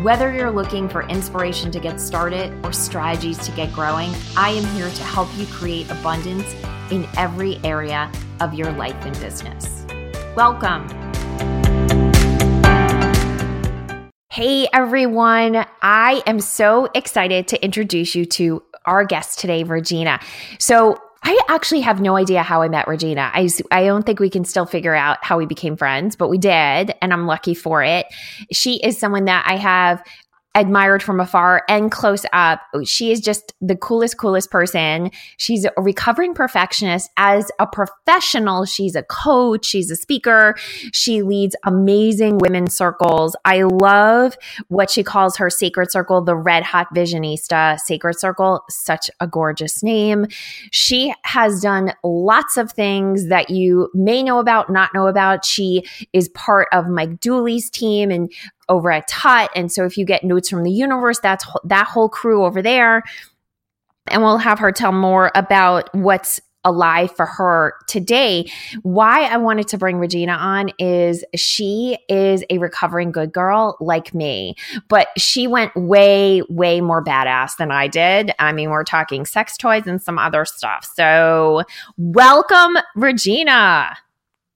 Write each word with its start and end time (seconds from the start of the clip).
Whether 0.00 0.32
you're 0.32 0.50
looking 0.50 0.88
for 0.88 1.02
inspiration 1.02 1.70
to 1.70 1.78
get 1.78 2.00
started 2.00 2.52
or 2.64 2.72
strategies 2.72 3.36
to 3.46 3.52
get 3.52 3.72
growing, 3.72 4.10
I 4.36 4.48
am 4.48 4.64
here 4.74 4.88
to 4.88 5.02
help 5.04 5.28
you 5.36 5.46
create 5.46 5.88
abundance 5.90 6.54
in 6.90 7.06
every 7.18 7.60
area 7.62 8.10
of 8.40 8.54
your 8.54 8.72
life 8.72 8.96
and 9.04 9.12
business. 9.20 9.84
Welcome. 10.34 10.88
Hey 14.30 14.66
everyone, 14.72 15.66
I 15.82 16.22
am 16.26 16.40
so 16.40 16.88
excited 16.94 17.46
to 17.48 17.62
introduce 17.62 18.14
you 18.14 18.24
to 18.24 18.62
our 18.86 19.04
guest 19.04 19.38
today, 19.38 19.62
Regena. 19.62 20.22
So, 20.58 20.98
I 21.24 21.40
actually 21.48 21.82
have 21.82 22.00
no 22.00 22.16
idea 22.16 22.42
how 22.42 22.62
I 22.62 22.68
met 22.68 22.86
Regena. 22.86 23.30
I, 23.32 23.48
I 23.70 23.84
don't 23.84 24.04
think 24.04 24.18
we 24.18 24.28
can 24.28 24.44
still 24.44 24.66
figure 24.66 24.94
out 24.94 25.18
how 25.22 25.38
we 25.38 25.46
became 25.46 25.76
friends, 25.76 26.16
but 26.16 26.28
we 26.28 26.38
did, 26.38 26.94
and 27.00 27.12
I'm 27.12 27.26
lucky 27.26 27.54
for 27.54 27.82
it. 27.84 28.06
She 28.50 28.82
is 28.82 28.98
someone 28.98 29.26
that 29.26 29.44
I 29.46 29.56
have 29.56 30.02
admired 30.54 31.02
from 31.02 31.18
afar 31.18 31.62
and 31.68 31.90
close 31.90 32.26
up. 32.32 32.60
She 32.84 33.10
is 33.10 33.20
just 33.20 33.54
the 33.60 33.76
coolest, 33.76 34.18
coolest 34.18 34.50
person. 34.50 35.10
She's 35.38 35.64
a 35.64 35.72
recovering 35.78 36.34
perfectionist. 36.34 37.10
As 37.16 37.50
a 37.58 37.66
professional, 37.66 38.66
she's 38.66 38.94
a 38.94 39.02
coach, 39.02 39.64
she's 39.64 39.90
a 39.90 39.96
speaker. 39.96 40.54
She 40.92 41.22
leads 41.22 41.56
amazing 41.64 42.38
women's 42.38 42.76
circles. 42.76 43.34
I 43.44 43.62
love 43.62 44.36
what 44.68 44.90
she 44.90 45.02
calls 45.02 45.36
her 45.38 45.48
sacred 45.48 45.90
circle, 45.90 46.22
the 46.22 46.36
Red 46.36 46.64
Hot 46.64 46.88
Visionista 46.94 47.78
Sacred 47.80 48.18
Circle. 48.18 48.62
Such 48.68 49.10
a 49.20 49.26
gorgeous 49.26 49.82
name. 49.82 50.26
She 50.70 51.14
has 51.24 51.60
done 51.60 51.94
lots 52.04 52.56
of 52.58 52.72
things 52.72 53.28
that 53.28 53.48
you 53.48 53.90
may 53.94 54.22
know 54.22 54.38
about, 54.38 54.70
not 54.70 54.90
know 54.92 55.06
about. 55.06 55.44
She 55.44 55.84
is 56.12 56.28
part 56.30 56.68
of 56.72 56.88
Mike 56.88 57.20
Dooley's 57.20 57.70
team 57.70 58.10
and 58.10 58.30
over 58.68 58.90
at 58.90 59.08
Tut. 59.08 59.50
And 59.54 59.70
so 59.70 59.84
if 59.84 59.96
you 59.96 60.04
get 60.04 60.24
notes 60.24 60.48
from 60.48 60.62
the 60.62 60.70
universe, 60.70 61.18
that's 61.20 61.46
that 61.64 61.86
whole 61.86 62.08
crew 62.08 62.44
over 62.44 62.62
there. 62.62 63.02
And 64.08 64.22
we'll 64.22 64.38
have 64.38 64.58
her 64.58 64.72
tell 64.72 64.92
more 64.92 65.30
about 65.34 65.94
what's 65.94 66.40
alive 66.64 67.14
for 67.14 67.26
her 67.26 67.74
today. 67.88 68.50
Why 68.82 69.24
I 69.24 69.36
wanted 69.36 69.68
to 69.68 69.78
bring 69.78 69.96
Regena 69.96 70.38
on 70.38 70.70
is 70.78 71.24
she 71.34 71.98
is 72.08 72.44
a 72.50 72.58
recovering 72.58 73.10
good 73.12 73.32
girl 73.32 73.76
like 73.80 74.14
me, 74.14 74.54
but 74.88 75.08
she 75.16 75.46
went 75.46 75.74
way, 75.74 76.42
way 76.48 76.80
more 76.80 77.02
badass 77.02 77.56
than 77.56 77.70
I 77.70 77.88
did. 77.88 78.32
I 78.38 78.52
mean, 78.52 78.70
we're 78.70 78.84
talking 78.84 79.26
sex 79.26 79.56
toys 79.56 79.86
and 79.86 80.00
some 80.00 80.18
other 80.18 80.44
stuff. 80.44 80.88
So, 80.94 81.62
welcome, 81.96 82.76
Regena. 82.96 83.96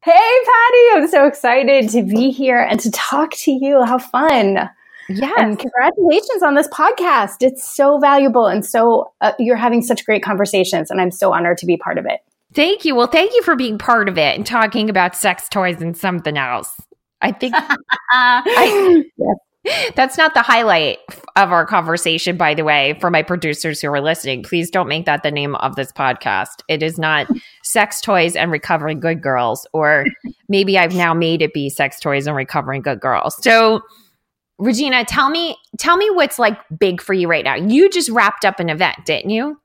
Hey, 0.07 0.13
Patty, 0.13 0.85
I'm 0.93 1.09
so 1.09 1.27
excited 1.27 1.89
to 1.89 2.05
be 2.05 2.31
here 2.31 2.61
and 2.61 2.79
to 2.79 2.93
talk 2.93 3.33
to 3.39 3.51
you. 3.51 3.83
How 3.85 3.99
fun. 3.99 4.71
Yeah. 5.09 5.33
And 5.37 5.59
congratulations 5.59 6.45
on 6.45 6.55
this 6.55 6.69
podcast. 6.69 7.39
It's 7.41 7.69
so 7.69 7.99
valuable. 7.99 8.47
And 8.47 8.65
so 8.65 9.13
uh, 9.21 9.33
you're 9.41 9.57
having 9.57 9.83
such 9.83 10.07
great 10.07 10.23
conversations. 10.23 10.93
And 10.93 11.01
I'm 11.01 11.11
so 11.11 11.35
honored 11.35 11.59
to 11.59 11.67
be 11.67 11.77
part 11.77 11.99
of 11.99 12.07
it. 12.07 12.21
Thank 12.55 12.85
you. 12.85 12.95
Well, 12.95 13.09
thank 13.09 13.35
you 13.35 13.43
for 13.43 13.57
being 13.57 13.79
part 13.79 14.09
of 14.09 14.17
it 14.17 14.37
and 14.37 14.47
talking 14.47 14.89
about 14.89 15.17
sex 15.17 15.49
toys 15.49 15.83
and 15.83 15.97
something 15.97 16.39
else. 16.39 16.73
I 17.21 17.33
think 17.33 17.57
I, 18.13 19.03
yes. 19.19 19.37
That's 19.95 20.19
not 20.19 20.35
the 20.35 20.43
highlight 20.43 20.99
of 21.37 21.53
our 21.53 21.67
conversation, 21.67 22.37
by 22.37 22.55
the 22.55 22.65
way, 22.65 22.97
for 23.01 23.11
my 23.11 23.23
producers 23.23 23.81
who 23.81 23.93
are 23.93 24.01
listening. 24.01 24.43
Please 24.43 24.71
don't 24.71 24.89
make 24.89 25.07
that 25.07 25.23
the 25.23 25.31
name 25.31 25.55
of 25.57 25.77
this 25.77 25.93
podcast. 25.93 26.63
It 26.69 26.83
is 26.83 26.99
not 26.99 27.29
sex 27.63 28.01
toys 28.01 28.37
and 28.37 28.51
recovering 28.51 29.01
good 29.01 29.23
girls, 29.23 29.67
or 29.73 30.07
maybe 30.49 30.79
I've 30.79 30.95
now 30.95 31.15
made 31.15 31.43
it 31.43 31.53
be 31.53 31.69
sex 31.69 32.01
toys 32.01 32.27
and 32.27 32.37
recovering 32.37 32.83
good 32.83 33.01
girls. 33.01 33.43
So, 33.43 33.83
Regena, 34.61 35.05
tell 35.07 35.31
me, 35.31 35.57
tell 35.79 35.97
me 35.97 36.11
what's 36.11 36.39
like 36.39 36.59
big 36.79 37.03
for 37.03 37.13
you 37.13 37.29
right 37.29 37.45
now. 37.45 37.55
You 37.55 37.91
just 37.91 38.09
wrapped 38.09 38.45
up 38.45 38.61
an 38.61 38.71
event, 38.71 38.97
didn't 39.05 39.31
you? 39.31 39.61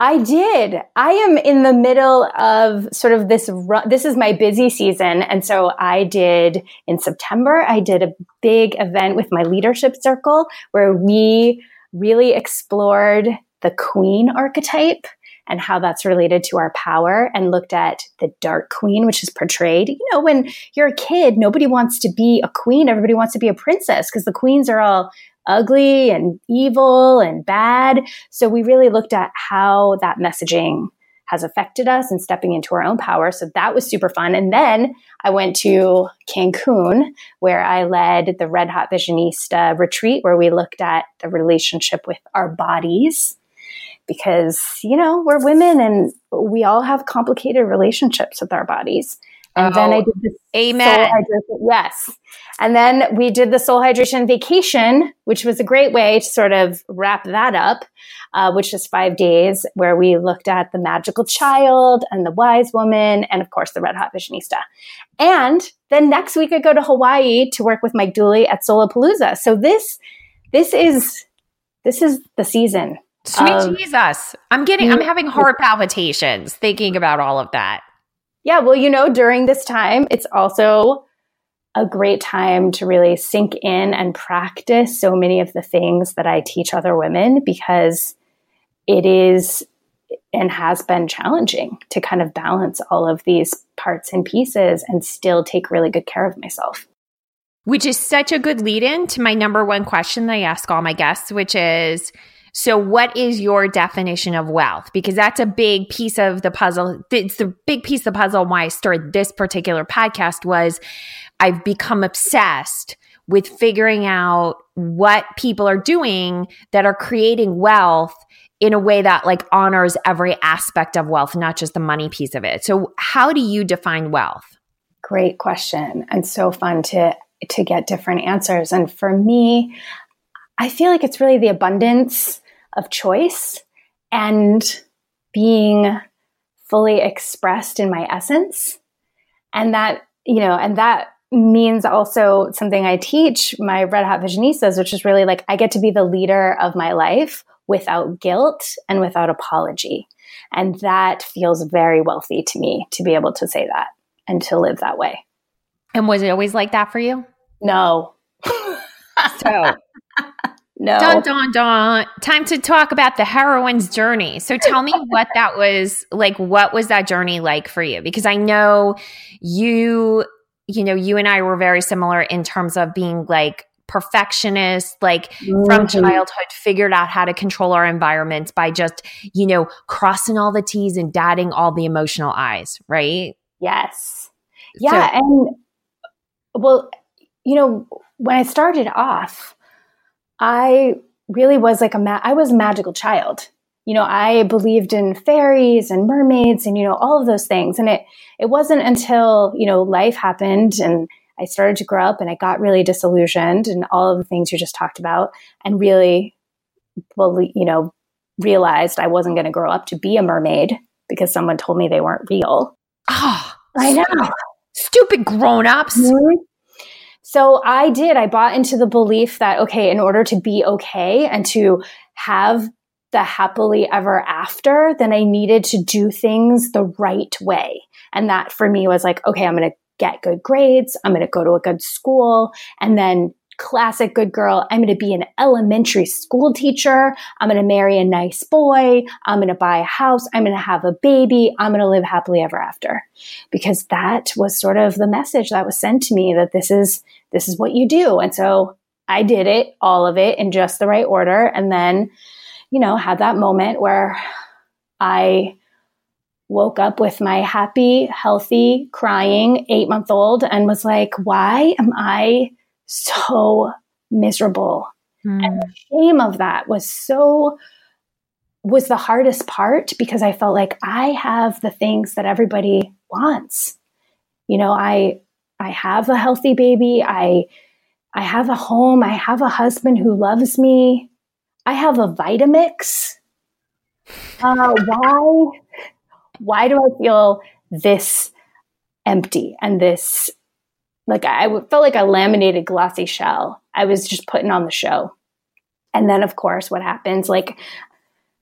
I 0.00 0.18
did. 0.18 0.82
I 0.96 1.12
am 1.12 1.38
in 1.38 1.62
the 1.62 1.72
middle 1.72 2.24
of 2.36 2.88
sort 2.92 3.12
of 3.12 3.28
this 3.28 3.48
run. 3.52 3.88
This 3.88 4.04
is 4.04 4.16
my 4.16 4.32
busy 4.32 4.68
season. 4.68 5.22
And 5.22 5.44
so 5.44 5.72
I 5.78 6.04
did 6.04 6.62
in 6.86 6.98
September, 6.98 7.64
I 7.66 7.80
did 7.80 8.02
a 8.02 8.12
big 8.42 8.74
event 8.78 9.14
with 9.14 9.28
my 9.30 9.42
leadership 9.42 9.94
circle 10.00 10.46
where 10.72 10.92
we 10.92 11.64
really 11.92 12.32
explored 12.32 13.28
the 13.62 13.70
queen 13.70 14.30
archetype 14.36 15.06
and 15.46 15.60
how 15.60 15.78
that's 15.78 16.04
related 16.04 16.42
to 16.42 16.58
our 16.58 16.72
power 16.74 17.30
and 17.34 17.50
looked 17.50 17.72
at 17.72 18.02
the 18.18 18.32
dark 18.40 18.70
queen, 18.70 19.06
which 19.06 19.22
is 19.22 19.30
portrayed. 19.30 19.90
You 19.90 20.08
know, 20.12 20.20
when 20.20 20.48
you're 20.74 20.88
a 20.88 20.94
kid, 20.94 21.36
nobody 21.36 21.66
wants 21.66 21.98
to 22.00 22.10
be 22.14 22.40
a 22.42 22.50
queen. 22.52 22.88
Everybody 22.88 23.14
wants 23.14 23.32
to 23.34 23.38
be 23.38 23.48
a 23.48 23.54
princess 23.54 24.10
because 24.10 24.24
the 24.24 24.32
queens 24.32 24.68
are 24.68 24.80
all 24.80 25.10
ugly 25.46 26.10
and 26.10 26.40
evil 26.48 27.20
and 27.20 27.44
bad. 27.44 28.00
So 28.30 28.48
we 28.48 28.62
really 28.62 28.88
looked 28.88 29.12
at 29.12 29.30
how 29.34 29.98
that 30.00 30.18
messaging 30.18 30.88
has 31.26 31.42
affected 31.42 31.88
us 31.88 32.10
and 32.10 32.20
stepping 32.20 32.52
into 32.52 32.74
our 32.74 32.82
own 32.82 32.98
power. 32.98 33.32
So 33.32 33.50
that 33.54 33.74
was 33.74 33.88
super 33.88 34.08
fun. 34.08 34.34
And 34.34 34.52
then 34.52 34.94
I 35.22 35.30
went 35.30 35.56
to 35.56 36.08
Cancun 36.28 37.12
where 37.40 37.64
I 37.64 37.84
led 37.84 38.36
the 38.38 38.48
Red 38.48 38.68
Hot 38.68 38.90
Visionista 38.90 39.78
retreat 39.78 40.22
where 40.22 40.36
we 40.36 40.50
looked 40.50 40.80
at 40.80 41.06
the 41.20 41.28
relationship 41.28 42.06
with 42.06 42.18
our 42.34 42.48
bodies 42.48 43.36
because, 44.06 44.78
you 44.82 44.96
know, 44.96 45.22
we're 45.24 45.42
women 45.42 45.80
and 45.80 46.12
we 46.30 46.62
all 46.62 46.82
have 46.82 47.06
complicated 47.06 47.66
relationships 47.66 48.40
with 48.40 48.52
our 48.52 48.66
bodies. 48.66 49.18
And 49.56 49.72
oh, 49.72 49.76
then 49.76 49.92
I 49.92 49.96
oh, 49.98 50.04
did 50.04 50.14
the 50.20 50.58
amen. 50.58 51.10
Yes. 51.68 52.10
And 52.60 52.74
then 52.74 53.14
we 53.16 53.30
did 53.30 53.52
the 53.52 53.58
soul 53.58 53.80
hydration 53.80 54.26
vacation, 54.26 55.12
which 55.24 55.44
was 55.44 55.60
a 55.60 55.64
great 55.64 55.92
way 55.92 56.20
to 56.20 56.24
sort 56.24 56.52
of 56.52 56.82
wrap 56.88 57.24
that 57.24 57.54
up, 57.54 57.84
uh, 58.32 58.52
which 58.52 58.72
was 58.72 58.86
five 58.86 59.16
days 59.16 59.64
where 59.74 59.96
we 59.96 60.18
looked 60.18 60.48
at 60.48 60.72
the 60.72 60.78
magical 60.78 61.24
child 61.24 62.04
and 62.10 62.26
the 62.26 62.30
wise 62.32 62.70
woman 62.72 63.24
and 63.24 63.42
of 63.42 63.50
course 63.50 63.72
the 63.72 63.80
red 63.80 63.96
hot 63.96 64.12
visionista. 64.14 64.58
And 65.18 65.62
then 65.90 66.10
next 66.10 66.36
week 66.36 66.52
I 66.52 66.58
go 66.58 66.72
to 66.72 66.82
Hawaii 66.82 67.50
to 67.50 67.64
work 67.64 67.82
with 67.82 67.94
Mike 67.94 68.14
Dooley 68.14 68.48
at 68.48 68.62
Soulapalooza. 68.68 69.36
So 69.36 69.56
this, 69.56 69.98
this 70.52 70.74
is, 70.74 71.24
this 71.84 72.02
is 72.02 72.20
the 72.36 72.44
season. 72.44 72.98
Sweet 73.24 73.78
Jesus. 73.78 74.36
I'm 74.50 74.64
getting, 74.64 74.92
I'm 74.92 75.00
having 75.00 75.26
heart 75.26 75.58
palpitations 75.58 76.54
thinking 76.54 76.94
about 76.94 77.20
all 77.20 77.38
of 77.38 77.50
that. 77.52 77.82
Yeah, 78.44 78.60
well, 78.60 78.76
you 78.76 78.90
know, 78.90 79.08
during 79.08 79.46
this 79.46 79.64
time, 79.64 80.06
it's 80.10 80.26
also 80.30 81.06
a 81.74 81.84
great 81.84 82.20
time 82.20 82.70
to 82.72 82.86
really 82.86 83.16
sink 83.16 83.54
in 83.62 83.94
and 83.94 84.14
practice 84.14 85.00
so 85.00 85.16
many 85.16 85.40
of 85.40 85.52
the 85.54 85.62
things 85.62 86.14
that 86.14 86.26
I 86.26 86.42
teach 86.46 86.72
other 86.72 86.96
women 86.96 87.42
because 87.44 88.14
it 88.86 89.04
is 89.04 89.66
and 90.32 90.50
has 90.50 90.82
been 90.82 91.08
challenging 91.08 91.78
to 91.90 92.00
kind 92.00 92.22
of 92.22 92.34
balance 92.34 92.80
all 92.90 93.08
of 93.08 93.22
these 93.24 93.54
parts 93.76 94.12
and 94.12 94.24
pieces 94.24 94.84
and 94.86 95.04
still 95.04 95.42
take 95.42 95.70
really 95.70 95.90
good 95.90 96.06
care 96.06 96.26
of 96.26 96.36
myself. 96.36 96.86
Which 97.64 97.86
is 97.86 97.98
such 97.98 98.30
a 98.30 98.38
good 98.38 98.60
lead 98.60 98.82
in 98.82 99.06
to 99.08 99.22
my 99.22 99.32
number 99.34 99.64
one 99.64 99.84
question 99.84 100.26
that 100.26 100.34
I 100.34 100.42
ask 100.42 100.70
all 100.70 100.82
my 100.82 100.92
guests, 100.92 101.32
which 101.32 101.54
is 101.54 102.12
so, 102.56 102.78
what 102.78 103.16
is 103.16 103.40
your 103.40 103.66
definition 103.66 104.36
of 104.36 104.48
wealth? 104.48 104.88
Because 104.92 105.16
that's 105.16 105.40
a 105.40 105.46
big 105.46 105.88
piece 105.88 106.20
of 106.20 106.42
the 106.42 106.52
puzzle. 106.52 107.02
It's 107.10 107.36
the 107.36 107.52
big 107.66 107.82
piece 107.82 108.06
of 108.06 108.12
the 108.14 108.18
puzzle. 108.18 108.46
Why 108.46 108.64
I 108.64 108.68
started 108.68 109.12
this 109.12 109.32
particular 109.32 109.84
podcast 109.84 110.44
was 110.44 110.78
I've 111.40 111.64
become 111.64 112.04
obsessed 112.04 112.96
with 113.26 113.48
figuring 113.48 114.06
out 114.06 114.54
what 114.74 115.24
people 115.36 115.66
are 115.66 115.76
doing 115.76 116.46
that 116.70 116.86
are 116.86 116.94
creating 116.94 117.58
wealth 117.58 118.14
in 118.60 118.72
a 118.72 118.78
way 118.78 119.02
that 119.02 119.26
like 119.26 119.42
honors 119.50 119.96
every 120.06 120.40
aspect 120.40 120.96
of 120.96 121.08
wealth, 121.08 121.34
not 121.34 121.56
just 121.56 121.74
the 121.74 121.80
money 121.80 122.08
piece 122.08 122.36
of 122.36 122.44
it. 122.44 122.64
So, 122.64 122.92
how 122.96 123.32
do 123.32 123.40
you 123.40 123.64
define 123.64 124.12
wealth? 124.12 124.44
Great 125.02 125.38
question, 125.38 126.06
and 126.08 126.24
so 126.24 126.52
fun 126.52 126.84
to 126.84 127.16
to 127.48 127.64
get 127.64 127.88
different 127.88 128.20
answers. 128.20 128.70
And 128.70 128.90
for 128.92 129.18
me, 129.18 129.74
I 130.56 130.68
feel 130.68 130.92
like 130.92 131.02
it's 131.02 131.20
really 131.20 131.38
the 131.38 131.48
abundance 131.48 132.40
of 132.76 132.90
choice 132.90 133.62
and 134.12 134.82
being 135.32 135.98
fully 136.68 137.00
expressed 137.00 137.80
in 137.80 137.90
my 137.90 138.06
essence. 138.10 138.78
And 139.52 139.74
that, 139.74 140.02
you 140.24 140.40
know, 140.40 140.56
and 140.56 140.78
that 140.78 141.08
means 141.30 141.84
also 141.84 142.50
something 142.52 142.84
I 142.84 142.96
teach 142.96 143.54
my 143.58 143.84
Red 143.84 144.04
Hot 144.04 144.20
Visionistas, 144.20 144.78
which 144.78 144.92
is 144.92 145.04
really 145.04 145.24
like 145.24 145.44
I 145.48 145.56
get 145.56 145.72
to 145.72 145.80
be 145.80 145.90
the 145.90 146.04
leader 146.04 146.56
of 146.60 146.74
my 146.74 146.92
life 146.92 147.44
without 147.66 148.20
guilt 148.20 148.64
and 148.88 149.00
without 149.00 149.30
apology. 149.30 150.06
And 150.52 150.78
that 150.80 151.22
feels 151.22 151.64
very 151.64 152.00
wealthy 152.00 152.42
to 152.48 152.58
me 152.58 152.86
to 152.92 153.02
be 153.02 153.14
able 153.14 153.32
to 153.34 153.48
say 153.48 153.66
that 153.66 153.88
and 154.28 154.40
to 154.42 154.58
live 154.58 154.78
that 154.78 154.98
way. 154.98 155.24
And 155.94 156.08
was 156.08 156.22
it 156.22 156.28
always 156.28 156.54
like 156.54 156.72
that 156.72 156.92
for 156.92 156.98
you? 156.98 157.24
No. 157.60 158.14
so, 159.38 159.76
no. 160.76 160.98
Dun, 160.98 161.22
dun, 161.22 161.52
dun. 161.52 162.06
Time 162.20 162.44
to 162.46 162.58
talk 162.58 162.90
about 162.90 163.16
the 163.16 163.24
heroine's 163.24 163.88
journey. 163.88 164.40
So 164.40 164.58
tell 164.58 164.82
me 164.82 164.92
what 165.06 165.28
that 165.34 165.56
was 165.56 166.04
like. 166.10 166.38
What 166.38 166.72
was 166.72 166.88
that 166.88 167.06
journey 167.06 167.40
like 167.40 167.68
for 167.68 167.82
you? 167.82 168.02
Because 168.02 168.26
I 168.26 168.36
know 168.36 168.96
you, 169.40 170.24
you 170.66 170.82
know, 170.82 170.94
you 170.94 171.16
and 171.16 171.28
I 171.28 171.42
were 171.42 171.56
very 171.56 171.80
similar 171.80 172.22
in 172.22 172.42
terms 172.42 172.76
of 172.76 172.92
being 172.92 173.26
like 173.28 173.66
perfectionist 173.86 174.96
like 175.02 175.30
mm-hmm. 175.34 175.62
from 175.66 175.86
childhood 175.86 176.46
figured 176.50 176.92
out 176.92 177.08
how 177.08 177.24
to 177.24 177.34
control 177.34 177.72
our 177.72 177.84
environments 177.84 178.50
by 178.50 178.70
just 178.70 179.02
you 179.34 179.46
know 179.46 179.66
crossing 179.88 180.38
all 180.38 180.50
the 180.50 180.62
t's 180.62 180.96
and 180.96 181.12
dotting 181.12 181.52
all 181.52 181.70
the 181.70 181.84
emotional 181.84 182.32
i's 182.32 182.80
right 182.88 183.36
yes 183.60 184.30
yeah 184.80 185.10
so, 185.10 185.18
and 185.18 185.56
well 186.54 186.90
you 187.44 187.54
know 187.54 187.86
when 188.16 188.36
i 188.36 188.42
started 188.42 188.88
off 188.94 189.54
i 190.40 190.94
really 191.28 191.58
was 191.58 191.80
like 191.80 191.94
a 191.94 191.98
ma- 191.98 192.20
i 192.22 192.32
was 192.32 192.50
a 192.50 192.56
magical 192.56 192.92
child 192.92 193.48
you 193.84 193.94
know 193.94 194.04
i 194.04 194.42
believed 194.44 194.92
in 194.92 195.14
fairies 195.14 195.90
and 195.90 196.06
mermaids 196.06 196.66
and 196.66 196.76
you 196.76 196.84
know 196.84 196.94
all 196.94 197.20
of 197.20 197.26
those 197.26 197.46
things 197.46 197.78
and 197.78 197.88
it 197.88 198.02
it 198.38 198.46
wasn't 198.50 198.82
until 198.82 199.52
you 199.56 199.66
know 199.66 199.82
life 199.82 200.16
happened 200.16 200.74
and 200.80 201.08
I 201.40 201.46
started 201.46 201.76
to 201.78 201.84
grow 201.84 202.04
up 202.04 202.20
and 202.20 202.30
I 202.30 202.36
got 202.36 202.60
really 202.60 202.82
disillusioned 202.82 203.66
and 203.66 203.84
all 203.90 204.12
of 204.12 204.18
the 204.18 204.24
things 204.24 204.52
you 204.52 204.58
just 204.58 204.74
talked 204.74 204.98
about 204.98 205.30
and 205.64 205.80
really, 205.80 206.36
well, 207.16 207.40
you 207.40 207.64
know, 207.64 207.92
realized 208.38 208.98
I 208.98 209.08
wasn't 209.08 209.36
going 209.36 209.46
to 209.46 209.50
grow 209.50 209.70
up 209.70 209.86
to 209.86 209.98
be 209.98 210.16
a 210.16 210.22
mermaid 210.22 210.76
because 211.08 211.32
someone 211.32 211.56
told 211.56 211.78
me 211.78 211.88
they 211.88 212.00
weren't 212.00 212.28
real. 212.30 212.76
Oh, 213.10 213.54
I 213.76 213.92
know. 213.92 214.30
Stupid 214.74 215.24
grown 215.24 215.66
ups. 215.66 215.98
Mm-hmm. 215.98 216.42
So 217.26 217.62
I 217.64 217.88
did. 217.88 218.18
I 218.18 218.26
bought 218.26 218.54
into 218.54 218.76
the 218.76 218.86
belief 218.86 219.38
that, 219.38 219.58
okay, 219.60 219.90
in 219.90 219.98
order 219.98 220.24
to 220.24 220.38
be 220.38 220.62
okay 220.62 221.26
and 221.26 221.46
to 221.46 221.82
have 222.12 222.68
the 223.12 223.24
happily 223.24 223.88
ever 223.90 224.20
after, 224.20 224.94
then 224.98 225.10
I 225.10 225.24
needed 225.24 225.64
to 225.64 225.82
do 225.82 226.10
things 226.10 226.72
the 226.72 226.84
right 226.98 227.34
way. 227.40 227.80
And 228.12 228.28
that 228.28 228.52
for 228.52 228.68
me 228.68 228.86
was 228.86 229.04
like, 229.04 229.26
okay, 229.26 229.46
I'm 229.46 229.56
going 229.56 229.70
to 229.70 229.76
get 229.98 230.20
good 230.20 230.42
grades. 230.42 230.98
I'm 231.02 231.12
going 231.12 231.22
to 231.22 231.26
go 231.26 231.44
to 231.44 231.52
a 231.52 231.60
good 231.60 231.80
school. 231.80 232.50
And 232.78 232.98
then 232.98 233.32
classic 233.58 234.14
good 234.14 234.32
girl. 234.32 234.66
I'm 234.70 234.80
going 234.80 234.88
to 234.88 234.96
be 234.96 235.14
an 235.14 235.24
elementary 235.38 236.06
school 236.06 236.52
teacher. 236.52 237.14
I'm 237.40 237.48
going 237.48 237.60
to 237.60 237.66
marry 237.66 237.98
a 237.98 238.04
nice 238.04 238.42
boy. 238.42 239.02
I'm 239.26 239.38
going 239.38 239.48
to 239.48 239.54
buy 239.54 239.78
a 239.78 239.84
house. 239.84 240.26
I'm 240.34 240.44
going 240.44 240.56
to 240.56 240.62
have 240.62 240.84
a 240.84 240.92
baby. 240.92 241.54
I'm 241.58 241.72
going 241.72 241.80
to 241.80 241.88
live 241.88 242.04
happily 242.04 242.40
ever 242.42 242.60
after. 242.60 243.02
Because 243.50 243.84
that 243.86 244.32
was 244.36 244.58
sort 244.58 244.76
of 244.76 244.94
the 244.94 245.06
message 245.06 245.50
that 245.50 245.66
was 245.66 245.78
sent 245.78 246.02
to 246.04 246.14
me 246.14 246.34
that 246.34 246.52
this 246.52 246.70
is, 246.70 247.02
this 247.32 247.48
is 247.48 247.58
what 247.58 247.72
you 247.72 247.88
do. 247.88 248.18
And 248.18 248.34
so 248.34 248.76
I 249.08 249.22
did 249.22 249.46
it, 249.46 249.76
all 249.80 250.06
of 250.06 250.16
it 250.16 250.38
in 250.38 250.50
just 250.50 250.78
the 250.78 250.86
right 250.86 251.04
order. 251.04 251.46
And 251.46 251.70
then, 251.70 252.10
you 252.70 252.80
know, 252.80 252.96
had 252.96 253.18
that 253.18 253.36
moment 253.36 253.80
where 253.80 254.16
I 255.00 255.56
woke 256.48 256.78
up 256.78 257.00
with 257.00 257.20
my 257.20 257.40
happy, 257.40 258.06
healthy, 258.06 258.88
crying 258.92 259.66
eight 259.68 259.88
month 259.88 260.10
old 260.10 260.44
and 260.44 260.66
was 260.66 260.84
like, 260.84 261.12
why 261.22 261.74
am 261.78 261.90
I 261.96 262.50
so 262.86 263.72
miserable? 264.10 264.88
Mm. 265.26 265.44
And 265.44 265.62
the 265.62 265.74
shame 265.90 266.20
of 266.20 266.38
that 266.38 266.68
was 266.68 266.88
so, 266.88 267.58
was 268.62 268.88
the 268.88 268.96
hardest 268.96 269.46
part 269.46 269.92
because 269.98 270.22
I 270.22 270.32
felt 270.32 270.54
like 270.54 270.78
I 270.82 271.08
have 271.10 271.60
the 271.60 271.70
things 271.70 272.14
that 272.14 272.26
everybody 272.26 272.92
wants. 273.10 273.78
You 274.48 274.58
know, 274.58 274.72
I, 274.72 275.20
I 275.58 275.70
have 275.70 276.08
a 276.08 276.16
healthy 276.16 276.54
baby. 276.54 277.02
I, 277.06 277.44
I 278.14 278.22
have 278.22 278.48
a 278.48 278.54
home. 278.54 279.02
I 279.02 279.14
have 279.14 279.42
a 279.42 279.48
husband 279.48 279.98
who 279.98 280.14
loves 280.14 280.58
me. 280.58 281.10
I 281.66 281.72
have 281.72 281.98
a 281.98 282.08
Vitamix. 282.08 283.14
Uh, 284.42 284.74
why 284.86 285.60
why 286.38 286.68
do 286.68 286.76
I 286.76 286.98
feel 287.02 287.40
this 287.70 288.32
empty 289.06 289.56
and 289.60 289.80
this 289.80 290.30
like 291.06 291.24
I 291.24 291.48
felt 291.48 291.82
like 291.82 291.94
a 291.96 292.04
laminated 292.04 292.64
glossy 292.64 293.06
shell. 293.06 293.62
I 293.74 293.84
was 293.84 294.06
just 294.08 294.26
putting 294.26 294.50
on 294.50 294.64
the 294.64 294.70
show. 294.70 295.14
And 295.92 296.08
then 296.08 296.22
of 296.22 296.36
course 296.36 296.70
what 296.70 296.82
happens 296.82 297.28
like 297.28 297.58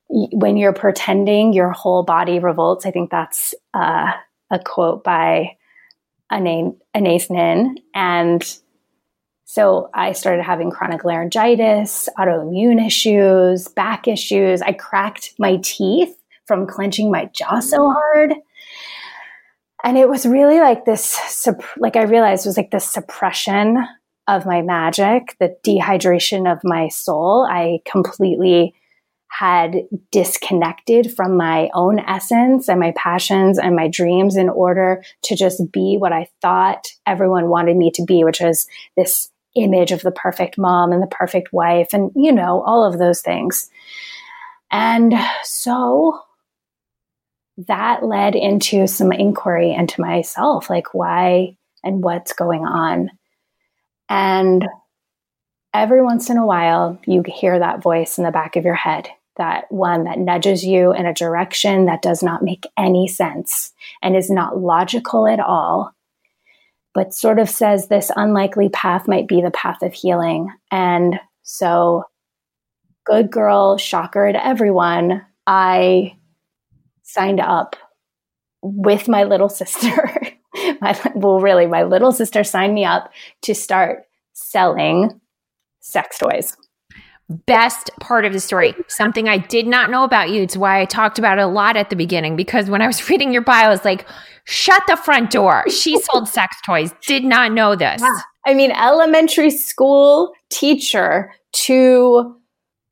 when 0.08 0.56
you're 0.56 0.74
pretending 0.74 1.52
your 1.52 1.70
whole 1.70 2.02
body 2.02 2.38
revolts. 2.38 2.86
I 2.86 2.90
think 2.90 3.10
that's 3.10 3.54
uh, 3.74 4.12
a 4.50 4.58
quote 4.58 5.02
by 5.02 5.56
Anais, 6.30 6.72
Anais 6.94 7.26
Nin. 7.30 7.76
And 7.94 8.58
so 9.44 9.90
I 9.92 10.12
started 10.12 10.42
having 10.42 10.70
chronic 10.70 11.04
laryngitis, 11.04 12.08
autoimmune 12.18 12.84
issues, 12.84 13.68
back 13.68 14.08
issues. 14.08 14.62
I 14.62 14.72
cracked 14.72 15.34
my 15.38 15.58
teeth 15.62 16.16
from 16.46 16.66
clenching 16.66 17.10
my 17.10 17.26
jaw 17.34 17.60
so 17.60 17.90
hard. 17.90 18.34
And 19.84 19.98
it 19.98 20.08
was 20.08 20.26
really 20.26 20.60
like 20.60 20.84
this, 20.84 21.48
like 21.78 21.96
I 21.96 22.04
realized 22.04 22.46
it 22.46 22.50
was 22.50 22.56
like 22.56 22.70
this 22.70 22.88
suppression 22.88 23.78
of 24.28 24.46
my 24.46 24.62
magic, 24.62 25.36
the 25.40 25.56
dehydration 25.66 26.50
of 26.50 26.60
my 26.62 26.88
soul. 26.88 27.46
I 27.50 27.80
completely 27.84 28.74
had 29.28 29.76
disconnected 30.10 31.14
from 31.16 31.36
my 31.36 31.70
own 31.74 31.98
essence 31.98 32.68
and 32.68 32.78
my 32.78 32.92
passions 32.96 33.58
and 33.58 33.74
my 33.74 33.88
dreams 33.88 34.36
in 34.36 34.48
order 34.48 35.02
to 35.22 35.34
just 35.34 35.72
be 35.72 35.96
what 35.98 36.12
I 36.12 36.28
thought 36.42 36.86
everyone 37.06 37.48
wanted 37.48 37.76
me 37.76 37.90
to 37.92 38.04
be, 38.04 38.24
which 38.24 38.40
was 38.40 38.66
this 38.96 39.30
image 39.56 39.90
of 39.90 40.02
the 40.02 40.10
perfect 40.10 40.58
mom 40.58 40.92
and 40.92 41.02
the 41.02 41.06
perfect 41.06 41.52
wife 41.52 41.88
and, 41.92 42.10
you 42.14 42.30
know, 42.30 42.62
all 42.62 42.84
of 42.84 42.98
those 42.98 43.22
things. 43.22 43.70
And 44.70 45.14
so 45.42 46.20
that 47.58 48.04
led 48.04 48.34
into 48.34 48.86
some 48.86 49.12
inquiry 49.12 49.72
into 49.72 50.00
myself, 50.00 50.70
like 50.70 50.94
why 50.94 51.56
and 51.84 52.02
what's 52.02 52.32
going 52.32 52.64
on. 52.64 53.10
And 54.08 54.66
every 55.74 56.02
once 56.02 56.30
in 56.30 56.38
a 56.38 56.46
while, 56.46 56.98
you 57.06 57.22
hear 57.26 57.58
that 57.58 57.82
voice 57.82 58.18
in 58.18 58.24
the 58.24 58.30
back 58.30 58.56
of 58.56 58.64
your 58.64 58.74
head, 58.74 59.08
that 59.36 59.70
one 59.70 60.04
that 60.04 60.18
nudges 60.18 60.64
you 60.64 60.92
in 60.92 61.06
a 61.06 61.14
direction 61.14 61.86
that 61.86 62.02
does 62.02 62.22
not 62.22 62.42
make 62.42 62.66
any 62.76 63.08
sense 63.08 63.72
and 64.02 64.16
is 64.16 64.30
not 64.30 64.58
logical 64.58 65.26
at 65.26 65.40
all, 65.40 65.92
but 66.94 67.14
sort 67.14 67.38
of 67.38 67.48
says 67.48 67.88
this 67.88 68.10
unlikely 68.16 68.68
path 68.68 69.08
might 69.08 69.28
be 69.28 69.40
the 69.40 69.50
path 69.50 69.82
of 69.82 69.94
healing. 69.94 70.50
And 70.70 71.18
so, 71.42 72.04
good 73.04 73.30
girl, 73.30 73.78
shocker 73.78 74.32
to 74.32 74.46
everyone, 74.46 75.24
I 75.46 76.16
signed 77.12 77.40
up 77.40 77.76
with 78.62 79.08
my 79.08 79.24
little 79.24 79.48
sister. 79.48 80.10
my, 80.80 80.98
well, 81.14 81.40
really, 81.40 81.66
my 81.66 81.82
little 81.82 82.12
sister 82.12 82.44
signed 82.44 82.74
me 82.74 82.84
up 82.84 83.10
to 83.42 83.54
start 83.54 84.04
selling 84.32 85.20
sex 85.80 86.18
toys. 86.18 86.56
Best 87.46 87.90
part 88.00 88.24
of 88.24 88.32
the 88.32 88.40
story, 88.40 88.74
something 88.88 89.28
I 89.28 89.38
did 89.38 89.66
not 89.66 89.90
know 89.90 90.04
about 90.04 90.30
you. 90.30 90.42
It's 90.42 90.56
why 90.56 90.80
I 90.80 90.84
talked 90.84 91.18
about 91.18 91.38
it 91.38 91.42
a 91.42 91.46
lot 91.46 91.76
at 91.76 91.90
the 91.90 91.96
beginning 91.96 92.36
because 92.36 92.68
when 92.68 92.82
I 92.82 92.86
was 92.86 93.08
reading 93.10 93.32
your 93.32 93.42
bio, 93.42 93.66
I 93.66 93.68
was 93.68 93.84
like, 93.84 94.06
shut 94.44 94.82
the 94.86 94.96
front 94.96 95.30
door. 95.30 95.64
She 95.68 96.00
sold 96.12 96.28
sex 96.28 96.56
toys. 96.64 96.92
Did 97.06 97.24
not 97.24 97.52
know 97.52 97.74
this. 97.74 98.00
Yeah. 98.00 98.20
I 98.44 98.54
mean, 98.54 98.72
elementary 98.72 99.50
school 99.50 100.32
teacher 100.50 101.32
to 101.52 102.36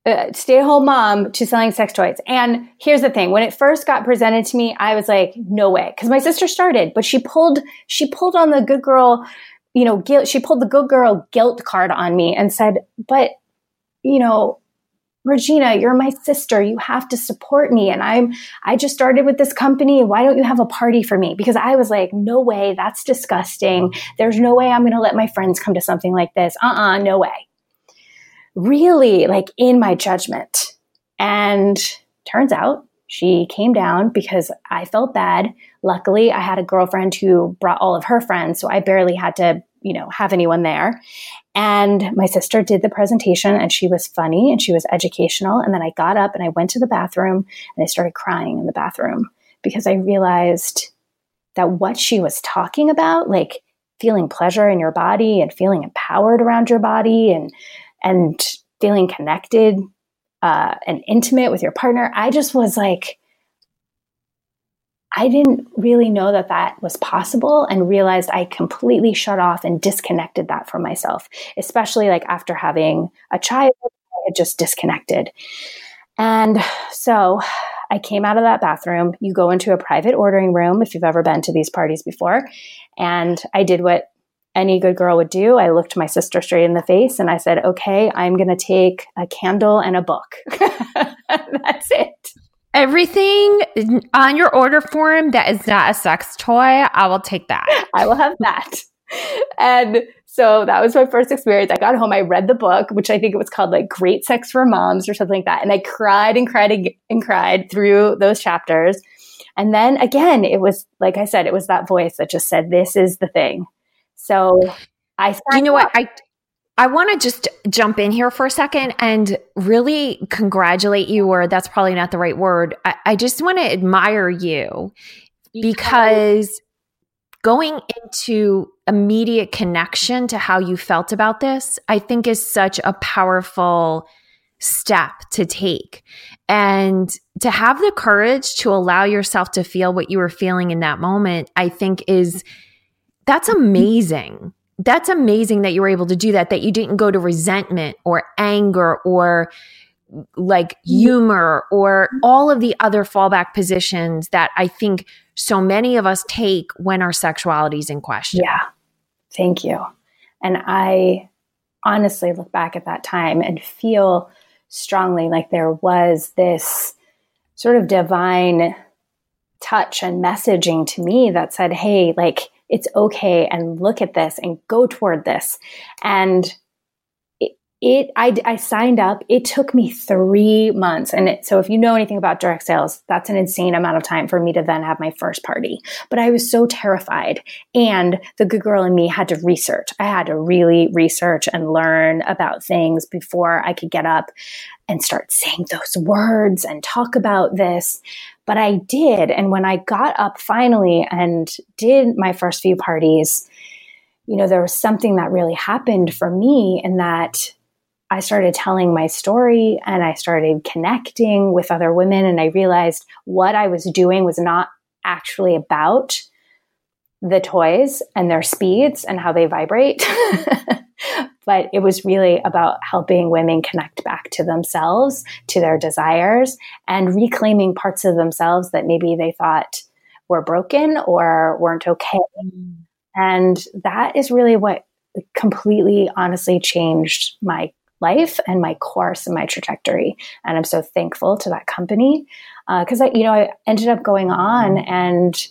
uh, 0.07 0.33
stay 0.33 0.59
at 0.59 0.65
home 0.65 0.87
mom 0.87 1.31
to 1.33 1.47
selling 1.47 1.73
sex 1.73 1.93
toys. 1.93 2.17
And 2.27 2.69
here's 2.79 3.03
the 3.03 3.11
thing: 3.11 3.31
when 3.31 3.43
it 3.43 3.55
first 3.55 3.87
got 3.87 4.05
presented 4.05 4.47
to 4.47 4.57
me, 4.57 4.75
I 4.79 4.95
was 4.95 5.09
like, 5.09 5.35
"No 5.37 5.71
way!" 5.71 5.93
Because 5.95 6.09
my 6.09 6.19
sister 6.19 6.49
started, 6.49 6.93
but 6.95 7.05
she 7.05 7.19
pulled 7.19 7.61
she 7.87 8.09
pulled 8.09 8.35
on 8.35 8.51
the 8.51 8.63
good 8.63 8.83
girl, 8.83 9.27
you 9.75 9.85
know, 9.85 9.99
guilt. 9.99 10.27
She 10.29 10.41
pulled 10.41 10.63
the 10.63 10.67
good 10.67 10.89
girl 10.89 11.29
guilt 11.33 11.65
card 11.65 11.91
on 11.91 12.17
me 12.17 12.35
and 12.35 12.53
said, 12.53 12.79
"But 13.09 13.33
you 14.03 14.19
know." 14.19 14.59
Regena, 15.29 15.79
you're 15.79 15.93
my 15.93 16.09
sister. 16.09 16.63
You 16.63 16.79
have 16.79 17.07
to 17.11 17.17
support 17.19 17.71
me. 17.71 17.91
And 17.91 18.03
I'm, 18.03 18.33
I 18.65 18.75
just 18.75 18.95
started 18.95 19.27
with 19.27 19.37
this 19.37 19.53
company. 19.53 20.03
Why 20.03 20.23
don't 20.23 20.39
you 20.39 20.45
have 20.45 20.61
a 20.61 20.65
party 20.65 21.03
for 21.03 21.19
me? 21.19 21.35
Because 21.37 21.57
I 21.57 21.77
was 21.77 21.91
like, 21.91 22.11
no 22.15 22.41
way. 22.41 22.73
That's 22.75 23.05
disgusting. 23.05 23.93
There's 24.17 24.41
no 24.41 24.55
way 24.55 24.69
I'm 24.69 24.81
going 24.81 24.95
to 24.95 24.99
let 25.01 25.15
my 25.15 25.27
friends 25.27 25.61
come 25.61 25.75
to 25.75 25.81
something 25.83 26.15
like 26.15 26.33
this. 26.33 26.57
Uh 26.63 26.69
uh-uh, 26.69 26.95
uh 26.95 26.99
no 27.01 27.19
way 27.19 27.50
really 28.55 29.27
like 29.27 29.51
in 29.57 29.79
my 29.79 29.95
judgment. 29.95 30.75
And 31.19 31.79
turns 32.31 32.53
out 32.53 32.87
she 33.07 33.47
came 33.51 33.73
down 33.73 34.11
because 34.11 34.53
I 34.71 34.85
felt 34.85 35.13
bad. 35.13 35.53
Luckily, 35.83 36.31
I 36.31 36.41
had 36.41 36.59
a 36.59 36.65
girlfriend 36.65 37.15
who 37.15 37.57
brought 37.61 37.81
all 37.81 37.97
of 37.97 38.05
her 38.05 38.21
friends, 38.21 38.61
so 38.61 38.71
I 38.71 38.81
barely 38.81 39.17
had 39.17 39.35
to, 39.37 39.63
you 39.83 39.93
know, 39.93 40.09
have 40.11 40.33
anyone 40.33 40.63
there. 40.63 41.01
And 41.55 42.13
my 42.15 42.27
sister 42.27 42.63
did 42.63 42.83
the 42.83 42.89
presentation 42.89 43.57
and 43.57 43.73
she 43.73 43.89
was 43.89 44.07
funny 44.07 44.53
and 44.53 44.63
she 44.63 44.73
was 44.73 44.87
educational. 44.93 45.59
And 45.59 45.75
then 45.75 45.83
I 45.83 45.91
got 45.97 46.17
up 46.17 46.35
and 46.35 46.45
I 46.45 46.51
went 46.51 46.71
to 46.71 46.79
the 46.79 46.87
bathroom 46.87 47.47
and 47.77 47.83
I 47.83 47.87
started 47.87 48.15
crying 48.15 48.61
in 48.61 48.67
the 48.67 48.73
bathroom 48.73 49.29
because 49.63 49.87
I 49.87 49.95
realized 49.95 50.93
that 51.57 51.71
what 51.71 51.99
she 51.99 52.21
was 52.21 52.41
talking 52.43 52.91
about, 52.91 53.29
like 53.29 53.63
feeling 54.01 54.29
pleasure 54.29 54.69
in 54.69 54.79
your 54.79 54.93
body 54.93 55.41
and 55.41 55.53
feeling 55.53 55.83
empowered 55.83 56.41
around 56.41 56.71
your 56.71 56.79
body 56.79 57.33
and, 57.33 57.53
and 58.03 58.41
feeling 58.81 59.09
connected 59.09 59.79
uh, 60.43 60.75
and 60.87 61.03
intimate 61.07 61.51
with 61.51 61.63
your 61.63 61.73
partner, 61.73 62.11
I 62.15 62.31
just 62.31 62.55
was 62.55 62.77
like, 62.77 63.19
I 65.17 65.29
didn't 65.29 65.67
really 65.77 66.09
know 66.09 66.33
that 66.33 66.49
that 66.49 66.81
was 66.83 66.97
possible 66.97 67.65
and 67.65 67.89
realized 67.89 68.31
I 68.33 68.45
completely 68.45 69.13
shut 69.13 69.41
off 69.41 69.65
and 69.65 69.81
disconnected 69.81 70.49
that 70.49 70.71
from 70.71 70.83
myself, 70.83 71.29
especially 71.57 72.09
like 72.09 72.25
after 72.27 72.55
having 72.55 73.09
a 73.33 73.39
child, 73.39 73.73
I 73.83 74.21
had 74.27 74.37
just 74.37 74.59
disconnected. 74.59 75.31
And 76.17 76.63
so 76.93 77.41
I 77.91 77.99
came 77.99 78.25
out 78.25 78.37
of 78.37 78.45
that 78.45 78.61
bathroom. 78.61 79.15
You 79.21 79.33
go 79.33 79.51
into 79.51 79.73
a 79.73 79.79
private 79.79 80.15
ordering 80.15 80.53
room 80.53 80.81
if 80.81 80.95
you've 80.95 81.03
ever 81.03 81.23
been 81.23 81.43
to 81.43 81.53
these 81.53 81.71
parties 81.71 82.03
before. 82.03 82.47
And 82.97 83.43
I 83.53 83.65
did 83.65 83.81
what 83.81 84.11
any 84.55 84.81
good 84.81 84.97
girl 84.97 85.17
would 85.17 85.31
do. 85.31 85.59
I 85.59 85.71
looked 85.71 85.97
my 85.97 86.07
sister 86.07 86.43
straight 86.43 86.65
in 86.65 86.75
the 86.75 86.83
face 86.83 87.19
and 87.19 87.31
I 87.31 87.37
said, 87.37 87.65
okay, 87.65 88.11
I'm 88.15 88.37
going 88.37 88.49
to 88.49 88.57
take 88.57 89.07
a 89.17 89.27
candle 89.27 89.79
and 89.79 89.97
a 89.97 90.03
book. 90.03 90.37
That's 90.59 91.89
it. 91.91 92.33
Everything 92.73 93.61
on 94.15 94.37
your 94.37 94.55
order 94.55 94.81
form 94.81 95.33
that 95.33 95.51
is 95.51 95.67
not 95.67 95.91
a 95.91 95.95
sex 95.95 96.37
toy, 96.37 96.53
I 96.93 97.07
will 97.09 97.21
take 97.21 97.49
that. 97.49 97.67
I 97.95 98.07
will 98.07 98.17
have 98.17 98.37
that. 98.41 98.71
And 99.59 100.05
so 100.27 100.65
that 100.65 100.81
was 100.81 100.95
my 100.95 101.07
first 101.07 101.33
experience. 101.33 101.73
I 101.73 101.77
got 101.77 101.97
home, 101.97 102.13
I 102.13 102.21
read 102.21 102.47
the 102.47 102.55
book, 102.55 102.91
which 102.93 103.11
I 103.11 103.19
think 103.19 103.35
it 103.35 103.39
was 103.39 103.51
called 103.51 103.71
like 103.71 103.89
Great 103.89 104.25
Sex 104.25 104.53
for 104.53 104.65
Moms 104.65 105.09
or 105.09 105.15
something 105.15 105.39
like 105.39 105.45
that. 105.47 105.63
And 105.63 105.73
I 105.73 105.79
cried 105.79 106.37
and 106.37 106.49
cried 106.49 106.95
and 107.11 107.25
cried 107.25 107.71
through 107.71 108.17
those 108.21 108.41
chapters. 108.41 109.01
And 109.57 109.75
then 109.75 109.97
again, 109.97 110.45
it 110.45 110.61
was 110.61 110.87
like 111.01 111.17
I 111.17 111.25
said, 111.25 111.47
it 111.47 111.53
was 111.53 111.67
that 111.67 111.89
voice 111.89 112.17
that 112.19 112.31
just 112.31 112.49
said, 112.49 112.71
This 112.71 112.95
is 112.95 113.19
the 113.19 113.27
thing. 113.27 113.67
So 114.23 114.61
I 115.19 115.39
You 115.53 115.63
know 115.63 115.77
up. 115.77 115.85
what? 115.85 115.93
I 115.95 116.09
I 116.79 116.87
want 116.87 117.13
to 117.13 117.19
just 117.19 117.47
jump 117.69 117.99
in 117.99 118.11
here 118.11 118.31
for 118.31 118.47
a 118.47 118.51
second 118.51 118.95
and 119.01 119.37
really 119.55 120.27
congratulate 120.31 121.09
you, 121.09 121.27
or 121.27 121.47
that's 121.47 121.69
probably 121.69 121.95
not 121.95 122.11
the 122.11 122.17
right 122.17 122.37
word. 122.37 122.75
I, 122.87 122.95
I 123.05 123.17
just 123.17 123.43
want 123.43 123.59
to 123.59 123.71
admire 123.71 124.31
you 124.31 124.93
because 125.53 126.59
going 127.43 127.81
into 128.03 128.71
immediate 128.87 129.53
connection 129.53 130.27
to 130.29 130.39
how 130.39 130.59
you 130.59 130.77
felt 130.77 131.13
about 131.13 131.41
this, 131.41 131.79
I 131.89 131.99
think 131.99 132.27
is 132.27 132.45
such 132.45 132.81
a 132.85 132.95
powerful 132.95 134.07
step 134.59 135.13
to 135.33 135.45
take. 135.47 136.03
And 136.49 137.11
to 137.41 137.51
have 137.51 137.79
the 137.79 137.93
courage 137.97 138.57
to 138.57 138.71
allow 138.71 139.05
yourself 139.05 139.51
to 139.53 139.65
feel 139.65 139.93
what 139.93 140.11
you 140.11 140.19
were 140.19 140.29
feeling 140.29 140.71
in 140.71 140.81
that 140.81 140.99
moment, 140.99 141.51
I 141.57 141.69
think 141.69 142.05
is 142.09 142.43
that's 143.31 143.49
amazing 143.49 144.53
that's 144.85 145.09
amazing 145.09 145.63
that 145.63 145.73
you 145.73 145.83
were 145.83 145.89
able 145.89 146.07
to 146.07 146.17
do 146.17 146.33
that, 146.33 146.51
that 146.51 146.63
you 146.63 146.73
didn't 146.73 146.97
go 146.97 147.11
to 147.11 147.19
resentment 147.19 147.97
or 148.05 148.25
anger 148.39 148.97
or 149.05 149.53
like 150.37 150.77
humor 150.85 151.65
or 151.71 152.09
all 152.23 152.51
of 152.51 152.61
the 152.61 152.75
other 152.81 153.05
fallback 153.05 153.53
positions 153.55 154.29
that 154.31 154.51
I 154.57 154.67
think 154.67 155.07
so 155.35 155.61
many 155.61 155.97
of 155.97 156.07
us 156.07 156.25
take 156.29 156.73
when 156.79 157.03
our 157.03 157.13
sexuality 157.13 157.79
is 157.79 157.91
in 157.91 158.01
question. 158.01 158.41
Yeah. 158.43 158.61
Thank 159.37 159.65
you. 159.65 159.85
And 160.43 160.57
I 160.67 161.29
honestly 161.85 162.33
look 162.33 162.51
back 162.51 162.75
at 162.75 162.87
that 162.87 163.05
time 163.05 163.43
and 163.43 163.63
feel 163.63 164.31
strongly 164.69 165.29
like 165.29 165.51
there 165.51 165.73
was 165.73 166.31
this 166.37 166.95
sort 167.55 167.77
of 167.77 167.87
divine 167.87 168.75
touch 169.61 170.03
and 170.03 170.25
messaging 170.25 170.87
to 170.87 171.03
me 171.03 171.31
that 171.31 171.53
said, 171.53 171.73
hey, 171.73 172.15
like, 172.17 172.49
it's 172.71 172.89
okay 172.97 173.47
and 173.49 173.81
look 173.81 174.01
at 174.01 174.15
this 174.15 174.39
and 174.43 174.59
go 174.69 174.87
toward 174.87 175.25
this. 175.25 175.59
And 176.03 176.55
it, 177.83 178.11
I, 178.15 178.35
I 178.45 178.57
signed 178.57 179.01
up. 179.01 179.25
It 179.29 179.47
took 179.47 179.73
me 179.73 179.91
three 179.91 180.71
months. 180.71 181.15
And 181.15 181.31
it, 181.31 181.47
so 181.47 181.59
if 181.61 181.71
you 181.71 181.79
know 181.79 181.95
anything 181.95 182.19
about 182.19 182.39
direct 182.39 182.67
sales, 182.67 183.03
that's 183.09 183.31
an 183.31 183.39
insane 183.39 183.75
amount 183.75 183.97
of 183.97 184.03
time 184.03 184.29
for 184.29 184.39
me 184.39 184.53
to 184.53 184.63
then 184.63 184.83
have 184.83 185.01
my 185.01 185.13
first 185.19 185.43
party. 185.43 185.81
But 186.11 186.19
I 186.19 186.31
was 186.31 186.51
so 186.51 186.67
terrified. 186.67 187.43
And 187.75 188.21
the 188.37 188.45
good 188.45 188.61
girl 188.61 188.85
in 188.85 188.95
me 188.95 189.09
had 189.09 189.29
to 189.29 189.41
research. 189.43 189.89
I 189.99 190.05
had 190.05 190.27
to 190.27 190.39
really 190.39 190.91
research 190.93 191.49
and 191.51 191.73
learn 191.73 192.21
about 192.23 192.63
things 192.63 193.07
before 193.07 193.67
I 193.67 193.73
could 193.73 193.91
get 193.91 194.05
up 194.05 194.31
and 194.87 195.03
start 195.03 195.33
saying 195.33 195.67
those 195.71 195.97
words 195.97 196.67
and 196.67 196.83
talk 196.83 197.17
about 197.17 197.57
this. 197.57 198.03
But 198.45 198.59
I 198.59 198.77
did. 198.77 199.31
And 199.31 199.51
when 199.51 199.65
I 199.65 199.79
got 199.79 200.19
up 200.19 200.39
finally 200.39 201.07
and 201.11 201.51
did 201.79 202.09
my 202.17 202.35
first 202.35 202.61
few 202.61 202.77
parties, 202.77 203.49
you 204.27 204.37
know, 204.37 204.47
there 204.47 204.61
was 204.61 204.75
something 204.75 205.17
that 205.17 205.31
really 205.31 205.55
happened 205.55 206.13
for 206.13 206.29
me 206.29 206.83
in 206.85 206.99
that 206.99 207.55
I 208.11 208.21
started 208.21 208.55
telling 208.55 208.93
my 208.93 209.07
story 209.07 209.79
and 209.87 210.03
I 210.03 210.15
started 210.15 210.65
connecting 210.65 211.53
with 211.53 211.71
other 211.71 211.95
women. 211.95 212.25
And 212.25 212.41
I 212.41 212.47
realized 212.47 213.07
what 213.25 213.55
I 213.55 213.69
was 213.69 213.85
doing 213.85 214.25
was 214.25 214.39
not 214.39 214.69
actually 215.05 215.55
about 215.55 216.21
the 217.23 217.41
toys 217.41 218.03
and 218.17 218.31
their 218.31 218.43
speeds 218.43 219.05
and 219.05 219.21
how 219.21 219.33
they 219.33 219.47
vibrate. 219.47 220.05
but 221.47 221.69
it 221.73 221.81
was 221.81 222.05
really 222.05 222.41
about 222.45 222.79
helping 222.83 223.31
women 223.31 223.63
connect 223.63 224.03
back 224.03 224.31
to 224.31 224.45
themselves, 224.45 225.25
to 225.49 225.61
their 225.61 225.79
desires, 225.79 226.57
and 226.89 227.15
reclaiming 227.15 227.75
parts 227.75 228.05
of 228.05 228.17
themselves 228.17 228.73
that 228.73 228.87
maybe 228.87 229.15
they 229.17 229.33
thought 229.33 229.83
were 230.29 230.43
broken 230.43 230.97
or 231.07 231.59
weren't 231.61 231.87
okay. 231.87 232.19
Mm. 232.45 232.77
And 233.15 233.65
that 233.83 234.17
is 234.17 234.31
really 234.31 234.57
what 234.57 234.85
completely, 235.35 236.09
honestly 236.17 236.61
changed 236.61 237.37
my 237.43 237.73
life 238.01 238.41
and 238.47 238.61
my 238.61 238.75
course 238.75 239.27
and 239.27 239.35
my 239.35 239.47
trajectory. 239.47 240.17
And 240.45 240.57
I'm 240.57 240.65
so 240.65 240.83
thankful 240.83 241.37
to 241.39 241.51
that 241.51 241.67
company 241.67 242.27
because 242.67 243.01
uh, 243.01 243.07
I, 243.07 243.11
you 243.15 243.25
know, 243.25 243.33
I 243.33 243.51
ended 243.67 243.89
up 243.89 244.03
going 244.03 244.31
on 244.31 244.77
mm. 244.77 244.89
and 244.89 245.49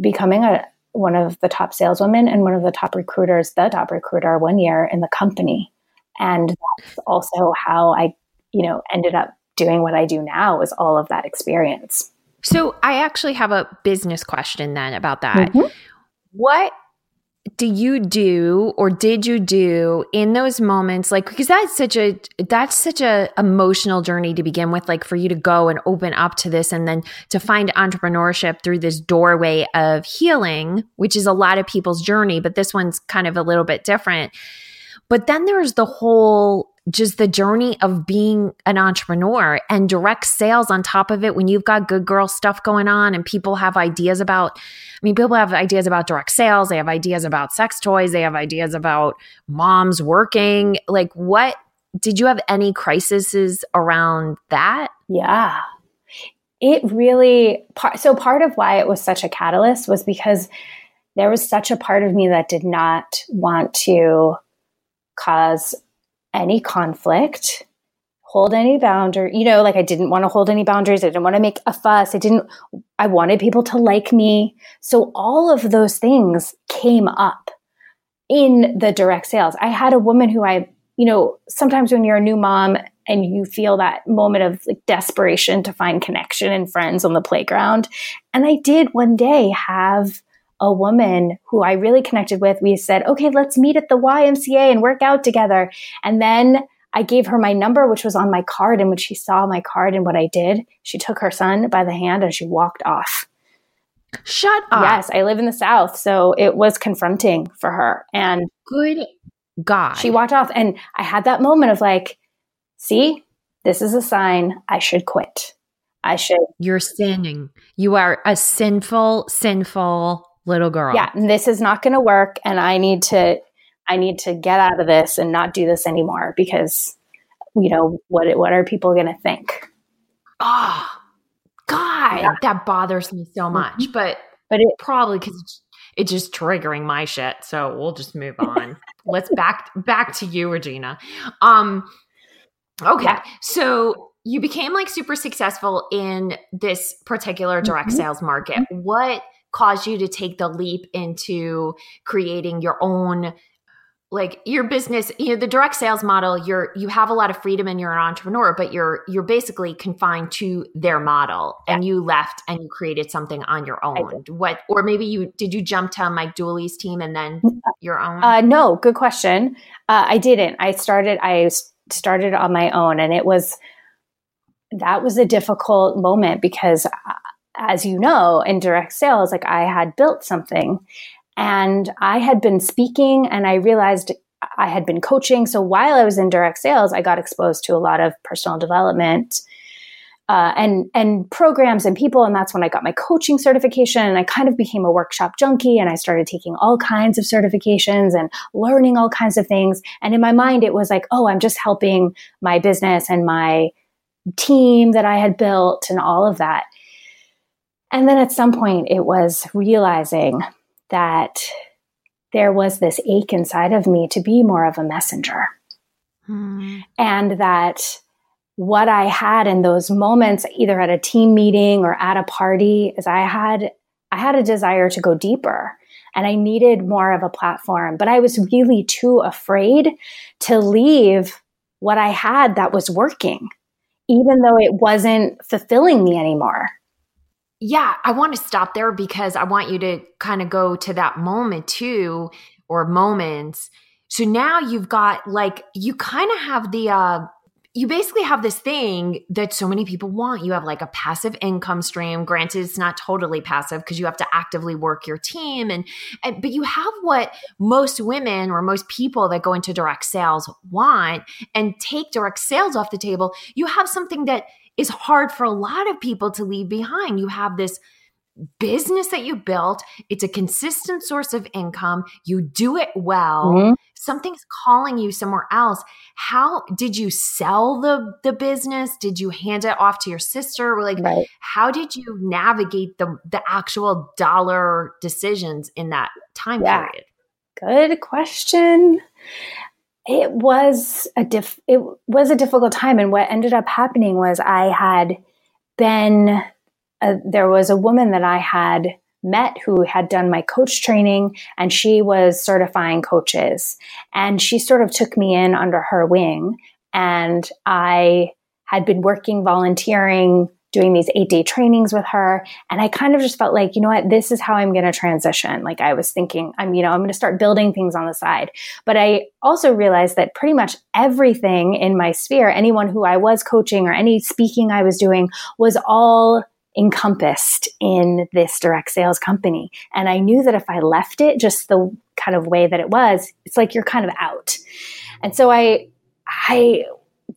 becoming 0.00 0.44
a, 0.44 0.66
one 0.92 1.16
of 1.16 1.38
the 1.40 1.48
top 1.48 1.74
saleswomen 1.74 2.28
and 2.28 2.42
one 2.42 2.54
of 2.54 2.62
the 2.62 2.70
top 2.70 2.94
recruiters, 2.94 3.52
the 3.52 3.68
top 3.68 3.90
recruiter 3.90 4.38
one 4.38 4.58
year 4.58 4.88
in 4.92 5.00
the 5.00 5.08
company. 5.08 5.72
And 6.18 6.50
that's 6.50 6.98
also 7.06 7.52
how 7.56 7.94
I, 7.94 8.14
you 8.52 8.62
know, 8.62 8.82
ended 8.92 9.14
up 9.14 9.36
doing 9.56 9.82
what 9.82 9.94
I 9.94 10.04
do 10.04 10.22
now 10.22 10.58
was 10.58 10.72
all 10.72 10.98
of 10.98 11.08
that 11.08 11.24
experience. 11.24 12.10
So 12.42 12.76
I 12.82 13.02
actually 13.02 13.32
have 13.34 13.52
a 13.52 13.66
business 13.84 14.22
question 14.22 14.74
then 14.74 14.94
about 14.94 15.22
that. 15.22 15.52
Mm-hmm. 15.52 15.68
What 16.32 16.72
do 17.58 17.66
you 17.66 18.00
do 18.00 18.72
or 18.78 18.88
did 18.88 19.26
you 19.26 19.38
do 19.38 20.04
in 20.14 20.32
those 20.32 20.62
moments 20.62 21.12
like 21.12 21.28
because 21.28 21.46
that's 21.46 21.76
such 21.76 21.94
a 21.94 22.18
that's 22.48 22.74
such 22.74 23.02
a 23.02 23.28
emotional 23.36 24.00
journey 24.00 24.32
to 24.32 24.42
begin 24.42 24.70
with 24.70 24.88
like 24.88 25.04
for 25.04 25.14
you 25.14 25.28
to 25.28 25.34
go 25.34 25.68
and 25.68 25.78
open 25.84 26.14
up 26.14 26.36
to 26.36 26.48
this 26.48 26.72
and 26.72 26.88
then 26.88 27.02
to 27.28 27.38
find 27.38 27.72
entrepreneurship 27.74 28.62
through 28.62 28.78
this 28.78 28.98
doorway 28.98 29.66
of 29.74 30.06
healing 30.06 30.84
which 30.96 31.16
is 31.16 31.26
a 31.26 31.34
lot 31.34 31.58
of 31.58 31.66
people's 31.66 32.00
journey 32.00 32.40
but 32.40 32.54
this 32.54 32.72
one's 32.72 32.98
kind 32.98 33.26
of 33.26 33.36
a 33.36 33.42
little 33.42 33.64
bit 33.64 33.84
different. 33.84 34.32
But 35.08 35.26
then 35.26 35.44
there's 35.44 35.74
the 35.74 35.84
whole 35.84 36.70
just 36.90 37.16
the 37.16 37.28
journey 37.28 37.80
of 37.80 38.06
being 38.06 38.52
an 38.66 38.76
entrepreneur 38.76 39.58
and 39.70 39.88
direct 39.88 40.26
sales 40.26 40.70
on 40.70 40.82
top 40.82 41.10
of 41.10 41.24
it 41.24 41.34
when 41.34 41.48
you've 41.48 41.64
got 41.64 41.88
good 41.88 42.04
girl 42.04 42.28
stuff 42.28 42.62
going 42.62 42.88
on 42.88 43.14
and 43.14 43.24
people 43.24 43.56
have 43.56 43.76
ideas 43.76 44.20
about 44.20 44.58
I 44.58 44.60
mean 45.02 45.14
people 45.14 45.34
have 45.34 45.52
ideas 45.52 45.86
about 45.86 46.06
direct 46.06 46.30
sales, 46.30 46.68
they 46.68 46.76
have 46.76 46.88
ideas 46.88 47.24
about 47.24 47.52
sex 47.52 47.80
toys, 47.80 48.12
they 48.12 48.20
have 48.20 48.34
ideas 48.34 48.74
about 48.74 49.14
moms 49.48 50.02
working. 50.02 50.76
Like 50.86 51.14
what 51.14 51.56
did 51.98 52.20
you 52.20 52.26
have 52.26 52.40
any 52.48 52.72
crises 52.72 53.64
around 53.74 54.36
that? 54.50 54.88
Yeah. 55.08 55.60
It 56.60 56.82
really 56.84 57.64
so 57.96 58.14
part 58.14 58.42
of 58.42 58.54
why 58.56 58.78
it 58.78 58.88
was 58.88 59.00
such 59.00 59.24
a 59.24 59.28
catalyst 59.28 59.88
was 59.88 60.02
because 60.02 60.50
there 61.16 61.30
was 61.30 61.48
such 61.48 61.70
a 61.70 61.76
part 61.76 62.02
of 62.02 62.12
me 62.12 62.28
that 62.28 62.48
did 62.48 62.64
not 62.64 63.22
want 63.28 63.72
to 63.72 64.34
cause 65.16 65.74
any 66.34 66.60
conflict, 66.60 67.64
hold 68.20 68.52
any 68.52 68.78
boundary. 68.78 69.30
You 69.34 69.44
know, 69.44 69.62
like 69.62 69.76
I 69.76 69.82
didn't 69.82 70.10
want 70.10 70.24
to 70.24 70.28
hold 70.28 70.50
any 70.50 70.64
boundaries. 70.64 71.04
I 71.04 71.08
didn't 71.08 71.22
want 71.22 71.36
to 71.36 71.42
make 71.42 71.58
a 71.66 71.72
fuss. 71.72 72.14
I 72.14 72.18
didn't, 72.18 72.46
I 72.98 73.06
wanted 73.06 73.40
people 73.40 73.62
to 73.64 73.78
like 73.78 74.12
me. 74.12 74.56
So 74.80 75.12
all 75.14 75.52
of 75.52 75.70
those 75.70 75.98
things 75.98 76.54
came 76.68 77.08
up 77.08 77.50
in 78.28 78.76
the 78.78 78.92
direct 78.92 79.26
sales. 79.26 79.54
I 79.60 79.68
had 79.68 79.92
a 79.92 79.98
woman 79.98 80.28
who 80.28 80.44
I, 80.44 80.68
you 80.96 81.06
know, 81.06 81.38
sometimes 81.48 81.92
when 81.92 82.04
you're 82.04 82.16
a 82.16 82.20
new 82.20 82.36
mom 82.36 82.76
and 83.06 83.24
you 83.24 83.44
feel 83.44 83.76
that 83.76 84.06
moment 84.06 84.44
of 84.44 84.60
like 84.66 84.84
desperation 84.86 85.62
to 85.62 85.72
find 85.72 86.02
connection 86.02 86.52
and 86.52 86.70
friends 86.70 87.04
on 87.04 87.12
the 87.12 87.20
playground. 87.20 87.88
And 88.32 88.46
I 88.46 88.56
did 88.56 88.88
one 88.92 89.14
day 89.14 89.50
have 89.50 90.22
a 90.64 90.72
woman 90.72 91.38
who 91.44 91.62
I 91.62 91.72
really 91.72 92.02
connected 92.02 92.40
with. 92.40 92.58
We 92.60 92.76
said, 92.76 93.04
okay, 93.06 93.30
let's 93.30 93.58
meet 93.58 93.76
at 93.76 93.88
the 93.88 93.98
YMCA 93.98 94.70
and 94.70 94.82
work 94.82 95.02
out 95.02 95.22
together. 95.22 95.70
And 96.02 96.20
then 96.20 96.60
I 96.92 97.02
gave 97.02 97.26
her 97.26 97.38
my 97.38 97.52
number, 97.52 97.88
which 97.88 98.04
was 98.04 98.14
on 98.14 98.30
my 98.30 98.42
card. 98.42 98.80
And 98.80 98.88
when 98.88 98.98
she 98.98 99.14
saw 99.14 99.46
my 99.46 99.60
card 99.60 99.94
and 99.94 100.06
what 100.06 100.16
I 100.16 100.28
did, 100.32 100.60
she 100.82 100.98
took 100.98 101.18
her 101.18 101.30
son 101.30 101.68
by 101.68 101.84
the 101.84 101.92
hand 101.92 102.22
and 102.22 102.32
she 102.32 102.46
walked 102.46 102.82
off. 102.84 103.28
Shut 104.22 104.62
up. 104.70 104.82
Yes, 104.82 105.10
I 105.12 105.22
live 105.22 105.38
in 105.40 105.46
the 105.46 105.52
South. 105.52 105.96
So 105.96 106.34
it 106.38 106.54
was 106.54 106.78
confronting 106.78 107.48
for 107.58 107.70
her. 107.70 108.06
And 108.12 108.48
good 108.66 109.06
God. 109.62 109.94
She 109.94 110.10
walked 110.10 110.32
off. 110.32 110.50
And 110.54 110.78
I 110.96 111.02
had 111.02 111.24
that 111.24 111.42
moment 111.42 111.72
of 111.72 111.80
like, 111.80 112.18
see, 112.76 113.24
this 113.64 113.82
is 113.82 113.94
a 113.94 114.02
sign 114.02 114.62
I 114.68 114.78
should 114.78 115.04
quit. 115.04 115.54
I 116.04 116.16
should. 116.16 116.38
You're 116.58 116.80
sinning. 116.80 117.50
You 117.76 117.96
are 117.96 118.20
a 118.24 118.36
sinful, 118.36 119.26
sinful 119.28 120.28
little 120.46 120.70
girl. 120.70 120.94
Yeah. 120.94 121.10
And 121.14 121.28
this 121.28 121.48
is 121.48 121.60
not 121.60 121.82
going 121.82 121.94
to 121.94 122.00
work. 122.00 122.38
And 122.44 122.60
I 122.60 122.78
need 122.78 123.02
to 123.04 123.40
I 123.88 123.96
need 123.96 124.18
to 124.20 124.34
get 124.34 124.60
out 124.60 124.80
of 124.80 124.86
this 124.86 125.18
and 125.18 125.30
not 125.30 125.52
do 125.52 125.66
this 125.66 125.86
anymore 125.86 126.32
because, 126.36 126.96
you 127.54 127.70
know, 127.70 127.98
what 128.08 128.36
what 128.36 128.52
are 128.52 128.64
people 128.64 128.94
going 128.94 129.06
to 129.06 129.18
think? 129.22 129.68
Oh, 130.40 130.88
God, 131.66 132.20
yeah. 132.20 132.34
that 132.42 132.66
bothers 132.66 133.12
me 133.12 133.26
so 133.34 133.44
mm-hmm. 133.44 133.54
much. 133.54 133.74
Mm-hmm. 133.74 133.92
But 133.92 134.18
but 134.50 134.60
it 134.60 134.68
probably 134.78 135.18
because 135.18 135.40
it's, 135.40 135.62
it's 135.96 136.10
just 136.10 136.32
triggering 136.32 136.84
my 136.84 137.04
shit. 137.04 137.36
So 137.42 137.76
we'll 137.76 137.92
just 137.92 138.14
move 138.14 138.36
on. 138.38 138.76
Let's 139.06 139.30
back 139.34 139.70
back 139.76 140.14
to 140.16 140.26
you, 140.26 140.48
Regena. 140.48 140.98
Um, 141.42 141.88
okay, 142.82 143.04
yeah. 143.04 143.22
so 143.40 144.10
you 144.24 144.40
became 144.40 144.72
like 144.72 144.88
super 144.88 145.14
successful 145.14 145.86
in 145.92 146.36
this 146.52 146.94
particular 147.04 147.60
direct 147.60 147.90
mm-hmm. 147.90 147.98
sales 147.98 148.22
market. 148.22 148.56
Mm-hmm. 148.56 148.78
What 148.78 149.22
caused 149.54 149.86
you 149.86 149.96
to 149.98 150.08
take 150.08 150.38
the 150.38 150.48
leap 150.48 150.86
into 150.92 151.74
creating 152.04 152.60
your 152.60 152.76
own 152.80 153.32
like 154.14 154.40
your 154.44 154.62
business 154.64 155.10
you 155.18 155.30
know 155.30 155.36
the 155.36 155.46
direct 155.46 155.74
sales 155.74 156.04
model 156.04 156.38
you're 156.46 156.72
you 156.76 156.86
have 156.88 157.10
a 157.10 157.12
lot 157.12 157.30
of 157.30 157.42
freedom 157.42 157.66
and 157.66 157.80
you're 157.80 157.92
an 157.92 157.98
entrepreneur 157.98 158.54
but 158.56 158.72
you're 158.72 159.02
you're 159.08 159.24
basically 159.24 159.74
confined 159.74 160.30
to 160.30 160.64
their 160.74 161.00
model 161.00 161.56
yeah. 161.66 161.74
and 161.74 161.84
you 161.84 162.02
left 162.02 162.40
and 162.46 162.60
you 162.62 162.68
created 162.68 163.10
something 163.10 163.42
on 163.44 163.66
your 163.66 163.84
own. 163.84 164.22
what 164.28 164.60
or 164.68 164.82
maybe 164.82 165.04
you 165.04 165.32
did 165.36 165.52
you 165.52 165.60
jump 165.60 165.90
to 165.90 166.08
mike 166.10 166.34
dooley's 166.36 166.76
team 166.76 167.00
and 167.00 167.16
then 167.16 167.42
your 167.80 167.98
own? 167.98 168.22
Uh, 168.22 168.40
no 168.40 168.76
good 168.76 168.94
question. 168.94 169.56
Uh, 169.88 170.04
i 170.06 170.16
didn't. 170.16 170.56
I 170.60 170.70
started 170.72 171.18
i 171.20 171.50
started 171.90 172.34
on 172.34 172.52
my 172.52 172.70
own 172.70 173.00
and 173.00 173.12
it 173.12 173.24
was 173.26 173.58
that 174.70 175.02
was 175.02 175.18
a 175.18 175.24
difficult 175.24 175.98
moment 175.98 176.40
because 176.40 176.86
as 177.56 177.84
you 177.84 177.98
know 177.98 178.42
in 178.42 178.58
direct 178.58 178.92
sales 178.92 179.32
like 179.32 179.44
i 179.46 179.62
had 179.62 179.94
built 179.96 180.24
something 180.24 180.78
and 181.36 181.92
I 182.00 182.18
had 182.18 182.40
been 182.40 182.60
speaking 182.60 183.26
and 183.26 183.46
I 183.46 183.54
realized 183.54 184.12
I 184.58 184.68
had 184.68 184.86
been 184.86 185.00
coaching. 185.00 185.46
So 185.46 185.60
while 185.60 185.94
I 185.94 186.04
was 186.04 186.18
in 186.18 186.30
direct 186.30 186.58
sales, 186.58 186.92
I 186.92 187.02
got 187.02 187.18
exposed 187.18 187.64
to 187.64 187.74
a 187.74 187.78
lot 187.78 188.00
of 188.00 188.12
personal 188.22 188.58
development 188.58 189.40
uh, 190.28 190.52
and 190.56 190.90
and 190.94 191.30
programs 191.30 191.84
and 191.84 191.96
people. 191.96 192.24
And 192.24 192.34
that's 192.34 192.54
when 192.54 192.62
I 192.62 192.68
got 192.68 192.84
my 192.84 192.92
coaching 192.92 193.38
certification. 193.38 194.02
And 194.06 194.16
I 194.16 194.24
kind 194.24 194.48
of 194.48 194.56
became 194.56 194.84
a 194.84 194.92
workshop 194.92 195.32
junkie 195.38 195.78
and 195.78 195.90
I 195.90 195.96
started 195.96 196.26
taking 196.26 196.54
all 196.56 196.78
kinds 196.78 197.18
of 197.18 197.24
certifications 197.24 198.18
and 198.18 198.30
learning 198.54 198.96
all 198.96 199.10
kinds 199.10 199.36
of 199.36 199.46
things. 199.46 199.82
And 200.02 200.14
in 200.14 200.20
my 200.20 200.32
mind, 200.32 200.62
it 200.62 200.72
was 200.72 200.88
like, 200.88 201.06
oh, 201.10 201.28
I'm 201.28 201.40
just 201.40 201.58
helping 201.58 202.14
my 202.40 202.58
business 202.58 203.10
and 203.10 203.26
my 203.26 203.70
team 204.36 204.92
that 204.92 205.04
I 205.04 205.18
had 205.18 205.36
built 205.36 205.86
and 205.90 205.98
all 205.98 206.26
of 206.26 206.38
that. 206.38 206.64
And 207.94 208.08
then 208.08 208.18
at 208.18 208.32
some 208.32 208.50
point, 208.50 208.88
it 208.90 209.04
was 209.04 209.46
realizing 209.54 210.40
that 210.90 211.38
there 212.32 212.52
was 212.52 212.80
this 212.80 212.98
ache 213.08 213.32
inside 213.32 213.72
of 213.72 213.86
me 213.86 214.08
to 214.10 214.20
be 214.20 214.42
more 214.42 214.66
of 214.66 214.78
a 214.78 214.82
messenger. 214.82 215.46
Hmm. 216.26 216.80
And 216.98 217.38
that 217.38 218.00
what 218.56 218.88
I 218.88 219.04
had 219.04 219.46
in 219.46 219.62
those 219.62 219.92
moments, 219.92 220.44
either 220.56 220.80
at 220.80 220.90
a 220.90 220.98
team 220.98 221.34
meeting 221.34 221.84
or 221.84 221.94
at 221.94 222.16
a 222.16 222.24
party, 222.24 222.92
is 222.98 223.06
I 223.06 223.20
had 223.20 223.70
I 224.10 224.18
had 224.18 224.34
a 224.34 224.42
desire 224.42 224.90
to 224.90 225.00
go 225.00 225.14
deeper 225.14 225.76
and 226.16 226.26
I 226.26 226.34
needed 226.34 226.88
more 226.88 227.12
of 227.12 227.22
a 227.22 227.28
platform. 227.28 227.96
But 227.96 228.08
I 228.08 228.18
was 228.18 228.44
really 228.50 228.82
too 228.82 229.20
afraid 229.20 229.90
to 230.40 230.58
leave 230.58 231.40
what 231.78 231.98
I 231.98 232.08
had 232.08 232.56
that 232.56 232.72
was 232.72 232.90
working, 232.90 233.50
even 234.08 234.40
though 234.40 234.58
it 234.58 234.74
wasn't 234.74 235.44
fulfilling 235.46 236.02
me 236.02 236.18
anymore 236.18 236.70
yeah, 237.60 237.94
I 238.04 238.12
want 238.12 238.34
to 238.34 238.42
stop 238.42 238.74
there 238.74 238.92
because 238.92 239.36
I 239.36 239.44
want 239.44 239.70
you 239.70 239.78
to 239.78 240.00
kind 240.18 240.42
of 240.42 240.50
go 240.50 240.76
to 240.76 240.92
that 240.94 241.18
moment 241.18 241.66
too, 241.66 242.30
or 242.68 242.86
moments. 242.86 243.70
So 244.08 244.24
now 244.24 244.60
you've 244.60 244.88
got 244.88 245.26
like, 245.26 245.64
you 245.74 245.94
kind 245.94 246.30
of 246.32 246.38
have 246.38 246.72
the, 246.72 246.90
uh, 246.90 247.20
you 247.76 247.88
basically 247.88 248.22
have 248.22 248.42
this 248.42 248.56
thing 248.56 249.24
that 249.30 249.52
so 249.52 249.66
many 249.66 249.84
people 249.84 250.08
want. 250.08 250.44
You 250.44 250.52
have 250.52 250.62
like 250.62 250.80
a 250.80 250.86
passive 250.86 251.36
income 251.40 251.82
stream. 251.82 252.24
Granted, 252.24 252.60
it's 252.60 252.78
not 252.78 252.96
totally 252.96 253.40
passive 253.40 253.80
because 253.80 253.98
you 253.98 254.04
have 254.04 254.16
to 254.18 254.26
actively 254.32 254.76
work 254.76 255.08
your 255.08 255.18
team 255.18 255.70
and, 255.70 255.84
and 256.22 256.40
but 256.40 256.52
you 256.52 256.62
have 256.62 256.92
what 257.02 257.34
most 257.58 258.00
women 258.00 258.52
or 258.52 258.62
most 258.62 258.86
people 258.88 259.28
that 259.28 259.42
go 259.42 259.54
into 259.54 259.72
direct 259.72 260.04
sales 260.04 260.48
want 260.70 261.24
and 261.52 261.74
take 261.80 262.12
direct 262.12 262.38
sales 262.38 262.76
off 262.76 262.92
the 262.92 262.98
table. 262.98 263.34
You 263.56 263.66
have 263.66 263.88
something 263.88 264.26
that 264.26 264.44
is 264.76 264.88
hard 264.88 265.30
for 265.30 265.44
a 265.44 265.50
lot 265.50 265.88
of 265.88 266.00
people 266.00 266.30
to 266.32 266.44
leave 266.44 266.68
behind. 266.68 267.20
You 267.20 267.28
have 267.28 267.56
this 267.56 267.78
business 268.58 269.08
that 269.08 269.24
you 269.24 269.36
built, 269.36 269.82
it's 270.08 270.24
a 270.24 270.28
consistent 270.28 271.02
source 271.02 271.32
of 271.32 271.46
income, 271.54 272.04
you 272.24 272.40
do 272.40 272.76
it 272.76 272.88
well. 272.96 273.52
Mm-hmm. 273.54 273.74
Something's 273.94 274.44
calling 274.64 274.98
you 274.98 275.12
somewhere 275.12 275.46
else. 275.50 275.82
How 276.16 276.62
did 276.76 276.96
you 276.96 277.10
sell 277.10 277.80
the 277.80 278.12
the 278.22 278.32
business? 278.32 278.96
Did 279.00 279.18
you 279.18 279.30
hand 279.30 279.64
it 279.64 279.80
off 279.80 280.00
to 280.00 280.10
your 280.10 280.18
sister? 280.18 280.74
Or 280.74 280.82
like 280.82 280.98
right. 280.98 281.26
how 281.40 281.70
did 281.70 281.96
you 281.96 282.18
navigate 282.20 282.98
the 282.98 283.18
the 283.24 283.42
actual 283.48 284.12
dollar 284.16 284.94
decisions 285.00 285.70
in 285.76 285.90
that 285.90 286.10
time 286.34 286.62
yeah. 286.62 286.86
period? 286.86 287.04
Good 287.60 288.00
question 288.00 289.00
it 290.06 290.30
was 290.30 291.08
a 291.16 291.24
diff 291.24 291.58
it 291.66 291.80
was 292.06 292.30
a 292.30 292.36
difficult 292.36 292.72
time 292.72 292.98
and 292.98 293.10
what 293.10 293.30
ended 293.30 293.52
up 293.52 293.68
happening 293.68 294.16
was 294.16 294.38
i 294.40 294.66
had 294.66 295.16
been 295.78 296.42
a, 297.02 297.14
there 297.24 297.48
was 297.48 297.70
a 297.70 297.76
woman 297.76 298.10
that 298.10 298.24
i 298.24 298.38
had 298.38 298.86
met 299.24 299.56
who 299.64 299.82
had 299.82 300.08
done 300.08 300.30
my 300.30 300.42
coach 300.42 300.82
training 300.82 301.34
and 301.56 301.72
she 301.72 302.02
was 302.02 302.40
certifying 302.40 303.02
coaches. 303.02 303.76
And 304.12 304.40
she 304.40 304.58
sort 304.58 304.82
of 304.82 304.90
took 304.90 305.16
me 305.16 305.34
in 305.34 305.54
under 305.54 305.80
her 305.80 306.06
wing 306.06 306.58
and 306.92 307.48
i 307.66 308.30
had 308.66 308.84
been 308.84 309.00
working 309.00 309.42
volunteering 309.42 310.48
doing 310.74 310.92
these 310.92 311.08
eight 311.14 311.30
day 311.30 311.42
trainings 311.42 311.92
with 311.92 312.04
her. 312.04 312.44
And 312.70 312.80
I 312.80 312.88
kind 312.88 313.14
of 313.14 313.22
just 313.22 313.38
felt 313.38 313.54
like, 313.54 313.74
you 313.74 313.80
know 313.80 313.88
what, 313.88 314.10
this 314.10 314.30
is 314.30 314.40
how 314.40 314.54
I'm 314.54 314.72
going 314.72 314.84
to 314.84 314.92
transition. 314.92 315.62
Like 315.62 315.80
I 315.80 315.94
was 315.94 316.10
thinking, 316.10 316.52
I'm, 316.58 316.74
you 316.74 316.82
know, 316.82 316.90
I'm 316.90 316.98
going 316.98 317.08
to 317.08 317.14
start 317.14 317.38
building 317.38 317.72
things 317.72 317.94
on 317.94 318.06
the 318.06 318.12
side. 318.12 318.50
But 318.84 318.98
I 318.98 319.28
also 319.40 319.72
realized 319.72 320.16
that 320.16 320.34
pretty 320.34 320.52
much 320.52 320.76
everything 320.94 321.74
in 321.74 321.96
my 321.96 322.12
sphere, 322.12 322.50
anyone 322.50 322.88
who 322.88 323.04
I 323.04 323.16
was 323.16 323.42
coaching 323.42 323.86
or 323.86 323.94
any 323.94 324.20
speaking 324.20 324.70
I 324.70 324.82
was 324.82 324.98
doing 324.98 325.30
was 325.58 325.78
all 325.86 326.44
encompassed 326.76 327.68
in 327.80 328.26
this 328.32 328.58
direct 328.58 328.90
sales 328.90 329.18
company. 329.18 329.70
And 329.94 330.08
I 330.08 330.18
knew 330.18 330.42
that 330.42 330.54
if 330.54 330.68
I 330.68 330.80
left 330.80 331.20
it 331.20 331.38
just 331.38 331.68
the 331.68 331.96
kind 332.16 332.36
of 332.36 332.46
way 332.46 332.66
that 332.66 332.80
it 332.80 332.90
was, 332.90 333.32
it's 333.44 333.56
like 333.56 333.74
you're 333.74 333.84
kind 333.84 334.04
of 334.04 334.10
out. 334.20 334.58
And 335.22 335.34
so 335.34 335.50
I, 335.50 335.88
I 336.26 336.84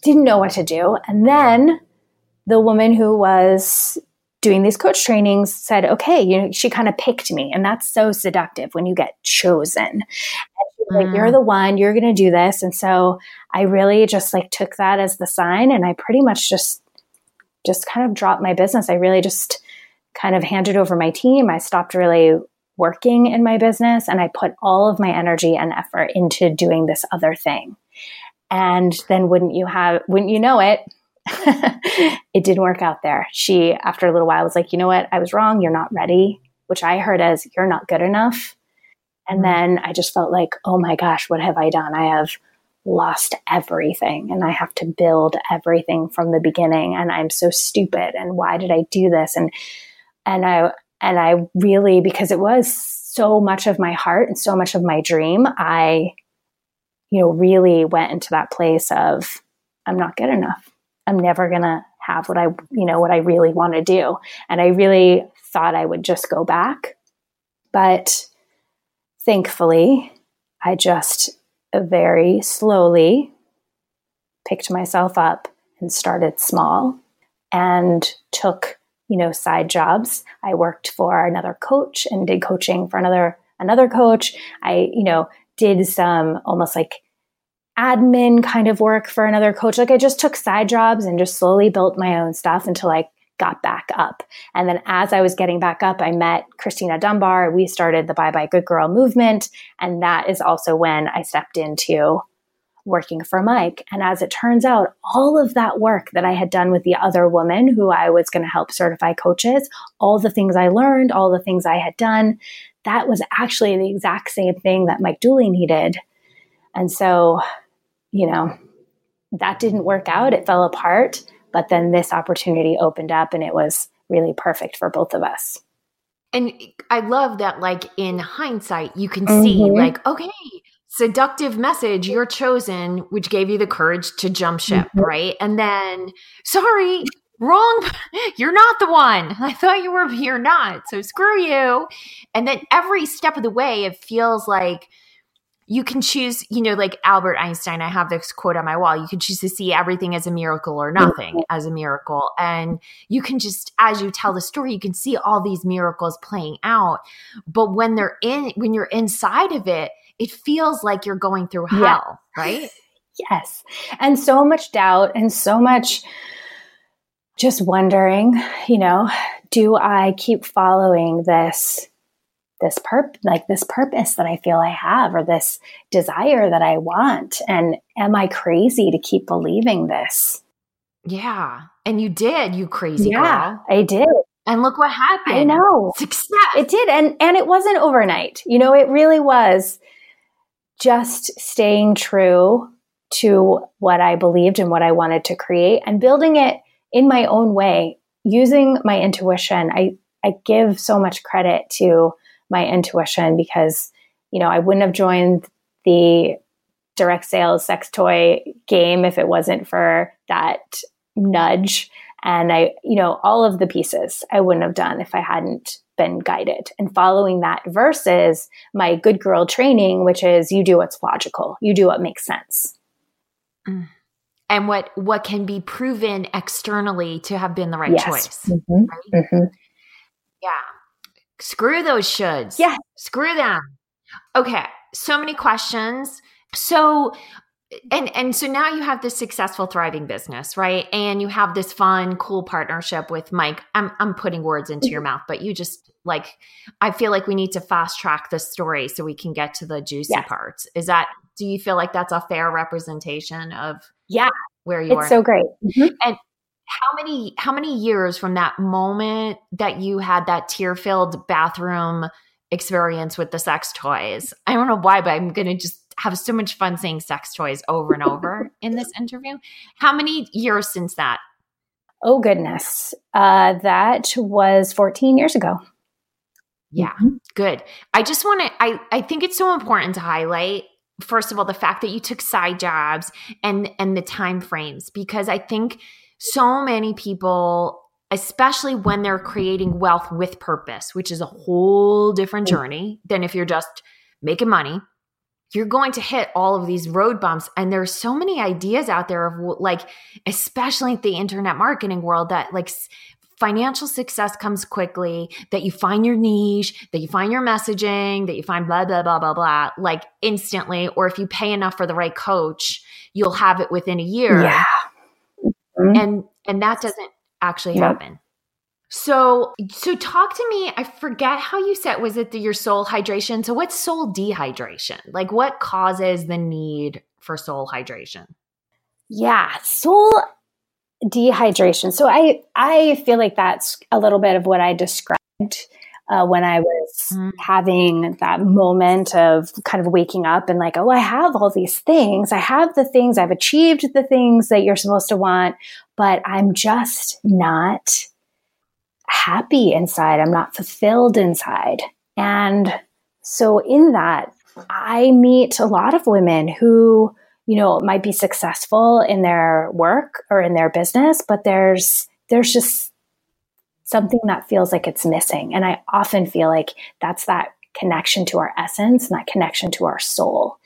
didn't 0.02 0.24
know 0.24 0.40
what 0.40 0.52
to 0.52 0.64
do. 0.64 0.98
And 1.08 1.28
then 1.28 1.80
the 2.48 2.60
woman 2.60 2.94
who 2.94 3.16
was 3.18 3.98
doing 4.42 4.64
these 4.64 4.78
coach 4.78 5.04
trainings 5.04 5.54
said, 5.54 5.84
okay, 5.86 6.22
you 6.22 6.42
know, 6.42 6.52
she 6.52 6.70
kind 6.70 6.88
of 6.88 6.98
picked 6.98 7.32
me. 7.32 7.52
And 7.54 7.66
that's 7.66 7.90
so 7.90 8.12
seductive 8.12 8.70
when 8.74 8.86
you 8.86 8.96
get 8.96 9.22
chosen. 9.24 10.02
Mm. 10.92 10.96
Like, 10.96 11.16
you're 11.16 11.28
mm. 11.28 11.34
the 11.34 11.42
one, 11.42 11.78
you're 11.78 11.94
going 11.94 12.16
to 12.16 12.24
do 12.24 12.32
this. 12.32 12.64
And 12.64 12.74
so 12.74 13.20
I 13.54 13.64
really 13.64 14.06
just 14.06 14.34
like 14.34 14.50
took 14.50 14.78
that 14.78 15.00
as 15.00 15.18
the 15.18 15.28
sign. 15.28 15.72
And 15.72 15.86
I 15.86 15.94
pretty 15.94 16.22
much 16.22 16.50
just, 16.50 16.82
just 17.66 17.86
kind 17.86 18.08
of 18.08 18.16
dropped 18.16 18.42
my 18.42 18.54
business. 18.54 18.90
I 18.90 18.94
really 18.94 19.22
just 19.22 19.62
kind 20.14 20.36
of 20.36 20.44
handed 20.44 20.78
over 20.78 20.96
my 20.96 21.12
team. 21.12 21.50
I 21.50 21.58
stopped 21.58 21.94
really 21.94 22.40
working 22.78 23.26
in 23.26 23.44
my 23.44 23.58
business 23.58 24.08
and 24.08 24.22
I 24.22 24.30
put 24.34 24.54
all 24.62 24.90
of 24.90 25.00
my 25.00 25.10
energy 25.10 25.58
and 25.58 25.74
effort 25.74 26.12
into 26.16 26.50
doing 26.50 26.86
this 26.86 27.04
other 27.12 27.36
thing. 27.36 27.76
And 28.50 28.96
then 29.10 29.28
wouldn't 29.28 29.56
you 29.56 29.66
have, 29.66 30.04
wouldn't 30.08 30.32
you 30.32 30.40
know 30.40 30.60
it, 30.60 30.80
it 32.34 32.44
didn't 32.44 32.64
work 32.64 32.82
out 32.82 33.02
there. 33.04 33.28
She, 33.32 33.74
after 33.74 34.08
a 34.08 34.12
little 34.12 34.28
while, 34.28 34.44
was 34.44 34.56
like, 34.56 34.72
you 34.72 34.78
know 34.78 34.88
what? 34.88 35.08
I 35.12 35.20
was 35.20 35.34
wrong. 35.34 35.62
You're 35.62 35.72
not 35.72 35.94
ready, 35.94 36.42
which 36.68 36.84
I 36.84 37.00
heard 37.00 37.22
as 37.22 37.48
you're 37.56 37.68
not 37.68 37.88
good 37.88 38.02
enough. 38.02 38.56
And 39.28 39.44
mm-hmm. 39.44 39.76
then 39.76 39.80
I 39.80 39.94
just 39.94 40.14
felt 40.14 40.32
like, 40.32 40.50
oh 40.66 40.80
my 40.80 40.96
gosh, 40.96 41.30
what 41.30 41.42
have 41.42 41.58
I 41.58 41.70
done? 41.70 41.94
I 41.96 42.18
have 42.18 42.32
lost 42.86 43.36
everything 43.50 44.32
and 44.32 44.44
I 44.44 44.52
have 44.52 44.74
to 44.76 44.86
build 44.86 45.36
everything 45.52 46.10
from 46.10 46.32
the 46.32 46.40
beginning. 46.40 46.96
And 46.96 47.12
I'm 47.12 47.30
so 47.30 47.50
stupid. 47.50 48.16
And 48.16 48.38
why 48.38 48.58
did 48.58 48.72
I 48.72 48.86
do 48.90 49.10
this? 49.10 49.36
And, 49.36 49.52
and 50.26 50.46
I, 50.46 50.72
and 51.02 51.20
I 51.20 51.48
really, 51.54 52.00
because 52.02 52.32
it 52.32 52.40
was 52.40 52.74
so 52.74 53.42
much 53.42 53.68
of 53.68 53.78
my 53.78 53.94
heart 53.94 54.30
and 54.30 54.38
so 54.38 54.56
much 54.56 54.74
of 54.74 54.84
my 54.84 55.02
dream, 55.02 55.46
I, 55.46 56.14
you 57.12 57.22
know, 57.22 57.30
really 57.30 57.84
went 57.86 58.12
into 58.12 58.30
that 58.32 58.52
place 58.52 58.92
of, 58.92 59.42
I'm 59.86 59.98
not 59.98 60.16
good 60.16 60.30
enough. 60.30 60.70
I'm 61.08 61.18
never 61.18 61.50
going 61.50 61.64
to 61.64 61.84
have 62.00 62.30
what 62.30 62.38
I, 62.38 62.48
you 62.70 62.86
know, 62.86 63.00
what 63.00 63.12
I 63.12 63.18
really 63.18 63.52
want 63.52 63.74
to 63.74 63.82
do. 63.82 64.18
And 64.50 64.62
I 64.62 64.68
really 64.68 65.26
thought 65.52 65.74
I 65.74 65.86
would 65.86 66.04
just 66.04 66.30
go 66.30 66.44
back. 66.44 66.98
But 67.72 68.28
thankfully, 69.24 70.12
I 70.62 70.76
just 70.76 71.32
very 71.74 72.42
slowly 72.42 73.32
picked 74.48 74.72
myself 74.72 75.18
up 75.18 75.48
and 75.80 75.92
started 75.92 76.40
small 76.40 77.00
and 77.52 78.14
took 78.32 78.80
you 79.08 79.18
know 79.18 79.32
side 79.32 79.70
jobs 79.70 80.24
i 80.44 80.54
worked 80.54 80.90
for 80.92 81.26
another 81.26 81.58
coach 81.62 82.08
and 82.12 82.28
did 82.28 82.42
coaching 82.42 82.88
for 82.88 82.98
another 82.98 83.38
another 83.60 83.88
coach 83.88 84.34
i 84.64 84.90
you 84.94 85.04
know 85.04 85.28
did 85.56 85.86
some 85.86 86.40
almost 86.46 86.76
like 86.76 86.96
admin 87.78 88.44
kind 88.44 88.68
of 88.68 88.80
work 88.80 89.08
for 89.08 89.26
another 89.26 89.54
coach 89.54 89.78
like 89.78 89.92
i 89.92 89.98
just 89.98 90.20
took 90.20 90.36
side 90.36 90.70
jobs 90.70 91.06
and 91.06 91.20
just 91.20 91.38
slowly 91.38 91.70
built 91.70 91.98
my 91.98 92.20
own 92.20 92.34
stuff 92.34 92.68
until 92.68 92.90
i 92.90 93.08
got 93.38 93.62
back 93.62 93.90
up 93.96 94.24
and 94.56 94.68
then 94.68 94.82
as 94.88 95.14
i 95.14 95.22
was 95.22 95.36
getting 95.36 95.60
back 95.60 95.84
up 95.84 96.02
i 96.02 96.12
met 96.12 96.46
christina 96.58 96.98
dunbar 96.98 97.52
we 97.52 97.68
started 97.68 98.08
the 98.08 98.14
bye 98.14 98.32
bye 98.32 98.48
good 98.48 98.66
girl 98.66 98.88
movement 98.88 99.50
and 99.80 100.02
that 100.02 100.28
is 100.28 100.42
also 100.42 100.76
when 100.76 101.08
i 101.10 101.22
stepped 101.22 101.56
into 101.56 102.20
working 102.88 103.24
for 103.24 103.44
Mike. 103.44 103.86
And 103.92 104.02
as 104.02 104.22
it 104.22 104.32
turns 104.32 104.66
out, 104.66 104.96
all 105.14 105.38
of 105.38 105.54
that 105.54 105.80
work 105.80 106.10
that 106.14 106.26
I 106.26 106.32
had 106.32 106.50
done 106.50 106.72
with 106.72 106.84
the 106.84 106.96
other 106.96 107.28
woman 107.28 107.68
who 107.68 107.92
I 107.92 108.10
was 108.10 108.30
going 108.30 108.44
to 108.44 108.50
help 108.50 108.72
certify 108.72 109.14
coaches, 109.14 109.70
all 110.00 110.18
the 110.18 110.32
things 110.32 110.56
I 110.56 110.70
learned, 110.70 111.12
all 111.12 111.30
the 111.30 111.42
things 111.42 111.66
I 111.66 111.78
had 111.78 111.98
done, 111.98 112.40
that 112.86 113.08
was 113.08 113.22
actually 113.38 113.78
the 113.78 113.90
exact 113.90 114.32
same 114.32 114.56
thing 114.56 114.86
that 114.86 115.02
Mike 115.02 115.20
Dooley 115.20 115.50
needed. 115.50 115.98
And 116.74 116.90
so, 116.90 117.42
you 118.18 118.26
know, 118.26 118.58
that 119.32 119.60
didn't 119.60 119.84
work 119.84 120.08
out. 120.08 120.34
It 120.34 120.46
fell 120.46 120.64
apart. 120.64 121.24
But 121.54 121.70
then 121.70 121.92
this 121.92 122.12
opportunity 122.12 122.78
opened 122.80 123.12
up 123.12 123.34
and 123.34 123.44
it 123.44 123.54
was 123.54 123.90
really 124.10 124.34
perfect 124.36 124.78
for 124.78 124.90
both 124.90 125.14
of 125.14 125.24
us. 125.24 125.62
And 126.34 126.52
I 126.90 127.00
love 127.00 127.38
that, 127.38 127.60
like 127.60 127.86
in 127.96 128.20
hindsight, 128.20 128.98
you 128.98 129.08
can 129.08 129.26
mm-hmm. 129.26 129.44
see, 129.44 129.72
like, 129.72 130.06
okay, 130.06 130.30
seductive 130.90 131.58
message 131.58 132.08
you're 132.08 132.26
chosen 132.26 133.00
which 133.12 133.30
gave 133.30 133.52
you 133.52 133.58
the 133.58 133.68
courage 133.68 134.16
to 134.16 134.32
jump 134.32 134.60
ship 134.60 134.88
mm-hmm. 134.88 135.02
right 135.02 135.36
and 135.40 135.60
then 135.60 136.10
sorry 136.44 137.04
wrong 137.40 137.88
you're 138.38 138.54
not 138.54 138.80
the 138.80 138.90
one 138.90 139.36
i 139.40 139.54
thought 139.54 139.84
you 139.84 139.92
were 139.92 140.10
you're 140.10 140.40
not 140.40 140.82
so 140.88 141.00
screw 141.04 141.40
you 141.40 141.88
and 142.34 142.48
then 142.48 142.60
every 142.72 143.06
step 143.06 143.38
of 143.38 143.44
the 143.44 143.50
way 143.50 143.84
it 143.84 143.96
feels 143.98 144.48
like 144.48 144.88
you 145.70 145.84
can 145.84 146.02
choose 146.02 146.46
you 146.50 146.62
know 146.62 146.74
like 146.74 146.98
albert 147.04 147.36
einstein 147.38 147.82
i 147.82 147.90
have 147.90 148.10
this 148.10 148.32
quote 148.32 148.56
on 148.56 148.66
my 148.66 148.78
wall 148.78 148.96
you 148.96 149.08
can 149.08 149.20
choose 149.20 149.40
to 149.40 149.50
see 149.50 149.74
everything 149.74 150.16
as 150.16 150.26
a 150.26 150.32
miracle 150.32 150.82
or 150.82 150.92
nothing 150.92 151.36
mm-hmm. 151.36 151.56
as 151.56 151.66
a 151.66 151.72
miracle 151.72 152.32
and 152.40 152.80
you 153.10 153.22
can 153.22 153.38
just 153.38 153.74
as 153.80 154.02
you 154.02 154.10
tell 154.10 154.34
the 154.34 154.42
story 154.42 154.74
you 154.74 154.80
can 154.80 154.94
see 154.94 155.18
all 155.18 155.42
these 155.42 155.66
miracles 155.66 156.18
playing 156.24 156.58
out 156.64 157.00
but 157.48 157.74
when 157.74 157.96
they're 157.96 158.18
in 158.22 158.52
when 158.56 158.74
you're 158.74 158.86
inside 158.86 159.52
of 159.52 159.68
it 159.68 159.92
it 160.20 160.32
feels 160.32 160.84
like 160.84 161.06
you're 161.06 161.16
going 161.16 161.48
through 161.48 161.68
hell, 161.68 162.20
yeah. 162.38 162.44
right? 162.44 162.70
yes. 163.30 163.64
And 164.00 164.18
so 164.18 164.44
much 164.44 164.72
doubt 164.72 165.12
and 165.16 165.32
so 165.32 165.60
much 165.60 166.04
just 167.38 167.62
wondering, 167.62 168.42
you 168.68 168.80
know, 168.80 169.10
do 169.52 169.76
I 169.76 170.14
keep 170.18 170.44
following 170.44 171.24
this 171.24 171.88
this 172.62 172.78
perp 172.80 173.16
like 173.24 173.48
this 173.48 173.64
purpose 173.68 174.16
that 174.16 174.26
I 174.26 174.38
feel 174.38 174.58
I 174.58 174.72
have 174.72 175.14
or 175.14 175.24
this 175.24 175.60
desire 175.92 176.50
that 176.50 176.62
I 176.62 176.78
want 176.78 177.42
and 177.48 177.78
am 177.98 178.16
I 178.16 178.28
crazy 178.28 178.92
to 178.92 179.00
keep 179.00 179.28
believing 179.28 179.88
this? 179.88 180.44
Yeah. 181.06 181.62
And 181.86 182.02
you 182.02 182.10
did, 182.10 182.56
you 182.56 182.68
crazy 182.68 183.10
yeah, 183.10 183.56
girl. 183.56 183.66
I 183.70 183.84
did. 183.84 184.08
And 184.46 184.62
look 184.62 184.78
what 184.78 184.92
happened. 184.92 185.36
I 185.36 185.44
know. 185.44 185.94
Success. 185.98 186.30
It 186.56 186.68
did. 186.68 186.90
And 186.90 187.16
and 187.20 187.36
it 187.36 187.48
wasn't 187.48 187.78
overnight. 187.78 188.42
You 188.46 188.60
know, 188.60 188.74
it 188.74 188.88
really 188.88 189.20
was 189.20 189.80
just 190.82 191.38
staying 191.40 191.96
true 191.96 192.70
to 193.10 193.60
what 193.80 194.02
I 194.02 194.16
believed 194.16 194.60
and 194.60 194.70
what 194.70 194.82
I 194.82 194.92
wanted 194.92 195.26
to 195.26 195.36
create 195.36 195.82
and 195.86 196.02
building 196.02 196.36
it 196.36 196.58
in 196.92 197.08
my 197.08 197.26
own 197.26 197.54
way, 197.54 197.98
using 198.24 198.78
my 198.84 199.00
intuition. 199.00 199.72
I, 199.74 199.98
I 200.24 200.34
give 200.46 200.80
so 200.80 201.00
much 201.00 201.24
credit 201.24 201.64
to 201.78 202.14
my 202.50 202.66
intuition 202.66 203.38
because, 203.38 203.92
you 204.32 204.40
know, 204.40 204.50
I 204.50 204.60
wouldn't 204.60 204.86
have 204.86 204.94
joined 204.94 205.46
the 205.86 206.38
direct 206.96 207.26
sales 207.26 207.66
sex 207.66 207.90
toy 207.90 208.42
game 208.68 209.06
if 209.06 209.18
it 209.18 209.28
wasn't 209.28 209.68
for 209.68 210.14
that 210.28 210.82
nudge. 211.16 211.90
And 212.24 212.52
I, 212.52 212.72
you 212.84 212.96
know, 212.96 213.20
all 213.24 213.46
of 213.46 213.60
the 213.60 213.68
pieces 213.68 214.24
I 214.32 214.42
wouldn't 214.42 214.64
have 214.64 214.74
done 214.74 215.00
if 215.00 215.14
I 215.14 215.22
hadn't 215.22 215.78
been 215.98 216.20
guided 216.20 216.70
and 216.78 216.94
following 216.94 217.40
that 217.42 217.62
versus 217.68 218.50
my 218.74 218.96
good 218.96 219.20
girl 219.20 219.46
training, 219.46 220.04
which 220.04 220.24
is 220.24 220.52
you 220.52 220.64
do 220.64 220.78
what's 220.78 221.02
logical, 221.02 221.58
you 221.62 221.74
do 221.74 221.88
what 221.88 222.02
makes 222.02 222.26
sense. 222.26 222.78
Mm. 223.68 223.88
And 224.50 224.68
what 224.68 224.92
what 224.96 225.26
can 225.26 225.46
be 225.46 225.60
proven 225.60 226.28
externally 226.34 227.20
to 227.22 227.38
have 227.38 227.54
been 227.54 227.70
the 227.70 227.78
right 227.78 227.92
yes. 227.92 228.06
choice. 228.06 228.46
Mm-hmm. 228.46 228.86
Right? 228.86 229.24
Mm-hmm. 229.24 229.46
Yeah. 230.42 230.50
Screw 231.40 231.84
those 231.84 232.08
shoulds. 232.08 232.60
Yeah. 232.60 232.78
Screw 232.96 233.34
them. 233.36 233.60
Okay. 234.36 234.66
So 234.94 235.20
many 235.20 235.34
questions. 235.34 236.22
So 236.56 237.14
and 237.92 238.16
and 238.16 238.36
so 238.36 238.48
now 238.48 238.70
you 238.70 238.82
have 238.82 239.02
this 239.02 239.18
successful 239.18 239.66
thriving 239.66 240.06
business 240.06 240.56
right 240.56 240.88
and 240.94 241.22
you 241.22 241.28
have 241.28 241.54
this 241.54 241.74
fun 241.74 242.16
cool 242.16 242.42
partnership 242.42 243.12
with 243.12 243.34
mike 243.34 243.62
i'm 243.76 243.92
i'm 244.00 244.14
putting 244.14 244.42
words 244.42 244.70
into 244.70 244.88
your 244.88 245.02
mouth 245.02 245.22
but 245.28 245.42
you 245.42 245.54
just 245.54 245.92
like 246.06 246.38
i 246.80 246.92
feel 246.92 247.12
like 247.12 247.28
we 247.28 247.36
need 247.36 247.52
to 247.52 247.60
fast 247.60 248.00
track 248.00 248.30
the 248.30 248.40
story 248.40 248.88
so 248.88 249.04
we 249.04 249.14
can 249.14 249.34
get 249.34 249.54
to 249.54 249.66
the 249.66 249.82
juicy 249.82 250.14
yes. 250.14 250.28
parts 250.30 250.66
is 250.76 250.86
that 250.86 251.10
do 251.38 251.46
you 251.46 251.60
feel 251.60 251.76
like 251.76 251.92
that's 251.92 252.14
a 252.14 252.22
fair 252.30 252.50
representation 252.50 253.52
of 253.52 253.76
yeah 254.08 254.30
where 254.64 254.82
you 254.82 254.94
it's 254.94 254.96
are 254.96 255.02
it's 255.02 255.10
so 255.10 255.22
great 255.22 255.46
mm-hmm. 255.66 255.94
and 256.06 256.16
how 256.68 256.90
many 256.96 257.34
how 257.38 257.52
many 257.52 257.76
years 257.78 258.18
from 258.18 258.36
that 258.36 258.58
moment 258.60 259.38
that 259.52 259.82
you 259.82 259.98
had 260.00 260.26
that 260.28 260.48
tear 260.48 260.76
filled 260.76 261.28
bathroom 261.28 262.06
experience 262.52 263.18
with 263.18 263.32
the 263.32 263.40
sex 263.40 263.72
toys 263.74 264.34
i 264.46 264.54
don't 264.54 264.68
know 264.68 264.78
why 264.78 265.02
but 265.02 265.12
i'm 265.12 265.34
gonna 265.34 265.56
just 265.56 265.88
have 265.98 266.18
so 266.18 266.34
much 266.34 266.56
fun 266.56 266.78
saying 266.78 267.00
sex 267.00 267.34
toys 267.34 267.62
over 267.68 267.94
and 267.94 268.04
over 268.04 268.52
in 268.62 268.76
this 268.76 268.92
interview. 268.98 269.38
How 269.78 269.94
many 269.94 270.28
years 270.34 270.68
since 270.70 270.96
that? 270.96 271.20
Oh, 272.04 272.20
goodness. 272.20 272.94
Uh, 273.14 273.56
that 273.64 274.14
was 274.16 274.72
14 274.72 275.18
years 275.18 275.36
ago. 275.36 275.58
Yeah, 276.70 276.92
mm-hmm. 276.92 277.16
good. 277.34 277.64
I 277.94 278.04
just 278.04 278.24
want 278.24 278.42
to, 278.42 278.52
I, 278.60 278.80
I 278.92 279.02
think 279.02 279.24
it's 279.24 279.38
so 279.38 279.54
important 279.54 279.96
to 279.96 280.02
highlight 280.02 280.64
first 281.02 281.32
of 281.32 281.38
all 281.38 281.46
the 281.46 281.54
fact 281.54 281.82
that 281.82 281.92
you 281.92 282.00
took 282.00 282.20
side 282.20 282.60
jobs 282.60 283.12
and 283.44 283.70
and 283.78 283.96
the 283.96 284.02
time 284.02 284.42
frames 284.42 284.90
because 284.90 285.30
i 285.30 285.38
think 285.38 285.80
so 286.18 286.64
many 286.64 286.94
people 286.94 287.84
especially 288.10 288.74
when 288.74 289.02
they're 289.02 289.20
creating 289.20 289.80
wealth 289.80 290.12
with 290.12 290.40
purpose 290.40 290.96
which 290.96 291.12
is 291.12 291.22
a 291.22 291.26
whole 291.26 292.14
different 292.14 292.48
journey 292.48 293.00
than 293.06 293.24
if 293.24 293.36
you're 293.36 293.46
just 293.46 293.84
making 294.22 294.50
money 294.50 294.80
you're 295.54 295.66
going 295.66 295.92
to 295.94 296.02
hit 296.02 296.30
all 296.36 296.56
of 296.56 296.68
these 296.68 296.90
road 296.90 297.20
bumps. 297.20 297.50
And 297.56 297.72
there's 297.72 297.94
so 297.94 298.14
many 298.14 298.40
ideas 298.40 298.90
out 298.90 299.08
there 299.08 299.26
of 299.26 299.60
like 299.60 299.82
especially 300.26 300.96
the 300.96 301.16
internet 301.16 301.56
marketing 301.56 302.02
world 302.02 302.30
that 302.30 302.54
like 302.54 302.70
financial 303.40 303.88
success 303.88 304.36
comes 304.36 304.66
quickly 304.66 305.30
that 305.52 305.62
you 305.62 305.72
find 305.72 306.06
your 306.06 306.16
niche 306.16 306.88
that 306.92 307.00
you 307.00 307.08
find 307.08 307.32
your 307.32 307.42
messaging 307.42 308.26
that 308.26 308.36
you 308.36 308.42
find 308.42 308.66
blah 308.66 308.84
blah 308.84 309.04
blah 309.04 309.20
blah 309.20 309.34
blah 309.34 309.70
like 309.78 310.04
instantly. 310.22 310.90
Or 310.90 311.08
if 311.08 311.18
you 311.18 311.28
pay 311.28 311.54
enough 311.54 311.78
for 311.78 311.88
the 311.88 311.96
right 311.96 312.14
coach 312.14 312.84
you'll 313.14 313.32
have 313.32 313.60
it 313.60 313.72
within 313.72 314.00
a 314.00 314.04
year. 314.04 314.42
Yeah 314.42 314.64
mm-hmm. 315.80 315.96
and 315.96 316.24
and 316.48 316.62
that 316.62 316.82
doesn't 316.82 317.12
actually 317.42 317.76
nope. 317.76 318.02
happen 318.02 318.20
so, 318.90 319.54
so 319.70 319.96
talk 319.96 320.36
to 320.36 320.48
me. 320.50 320.72
I 320.78 320.84
forget 320.84 321.40
how 321.40 321.58
you 321.58 321.76
said 321.76 321.98
was 321.98 322.16
it 322.16 322.32
the, 322.32 322.40
your 322.40 322.54
soul 322.54 322.86
hydration? 322.86 323.44
So, 323.44 323.54
what's 323.54 323.78
soul 323.78 324.14
dehydration? 324.14 325.00
Like, 325.12 325.32
what 325.32 325.60
causes 325.60 326.28
the 326.28 326.38
need 326.38 327.04
for 327.20 327.36
soul 327.36 327.70
hydration? 327.72 328.28
Yeah, 329.10 329.58
soul 329.62 330.12
dehydration. 331.04 331.92
So, 331.92 332.08
I 332.08 332.44
I 332.56 332.96
feel 333.06 333.18
like 333.18 333.36
that's 333.36 333.78
a 333.92 334.00
little 334.00 334.20
bit 334.20 334.38
of 334.38 334.46
what 334.46 334.62
I 334.62 334.74
described 334.74 335.20
uh, 336.10 336.26
when 336.26 336.44
I 336.44 336.60
was 336.62 337.10
mm. 337.12 337.32
having 337.40 338.18
that 338.20 338.42
moment 338.42 339.14
of 339.16 339.52
kind 339.66 339.86
of 339.86 339.92
waking 339.92 340.26
up 340.26 340.50
and 340.50 340.60
like, 340.60 340.78
oh, 340.78 340.90
I 340.90 341.00
have 341.00 341.36
all 341.36 341.50
these 341.50 341.80
things. 341.80 342.32
I 342.32 342.38
have 342.38 342.76
the 342.76 342.86
things. 342.86 343.18
I've 343.18 343.32
achieved 343.32 343.86
the 343.94 344.04
things 344.04 344.50
that 344.50 344.64
you're 344.64 344.76
supposed 344.76 345.10
to 345.10 345.18
want, 345.18 345.56
but 345.96 346.22
I'm 346.26 346.54
just 346.54 347.20
not 347.24 348.06
happy 349.10 349.74
inside. 349.74 350.20
I'm 350.20 350.32
not 350.32 350.56
fulfilled 350.56 351.18
inside. 351.18 351.82
And 352.16 352.74
so 353.22 353.60
in 353.60 353.92
that, 353.92 354.32
I 354.70 355.12
meet 355.12 355.60
a 355.60 355.66
lot 355.66 355.94
of 355.94 356.08
women 356.08 356.48
who, 356.48 357.14
you 357.46 357.58
know, 357.58 357.80
might 357.82 358.04
be 358.04 358.12
successful 358.12 359.02
in 359.02 359.22
their 359.22 359.70
work 359.74 360.24
or 360.32 360.42
in 360.42 360.54
their 360.54 360.70
business, 360.70 361.22
but 361.28 361.44
there's 361.44 362.08
there's 362.30 362.52
just 362.52 362.92
something 363.88 364.20
that 364.26 364.48
feels 364.50 364.74
like 364.74 364.86
it's 364.86 365.06
missing. 365.06 365.56
And 365.56 365.66
I 365.66 365.82
often 365.94 366.26
feel 366.26 366.50
like 366.50 366.72
that's 367.00 367.26
that 367.26 367.54
connection 367.74 368.26
to 368.26 368.38
our 368.38 368.54
essence 368.58 369.10
and 369.10 369.18
that 369.18 369.28
connection 369.28 369.72
to 369.72 369.86
our 369.86 369.98
soul. 369.98 370.58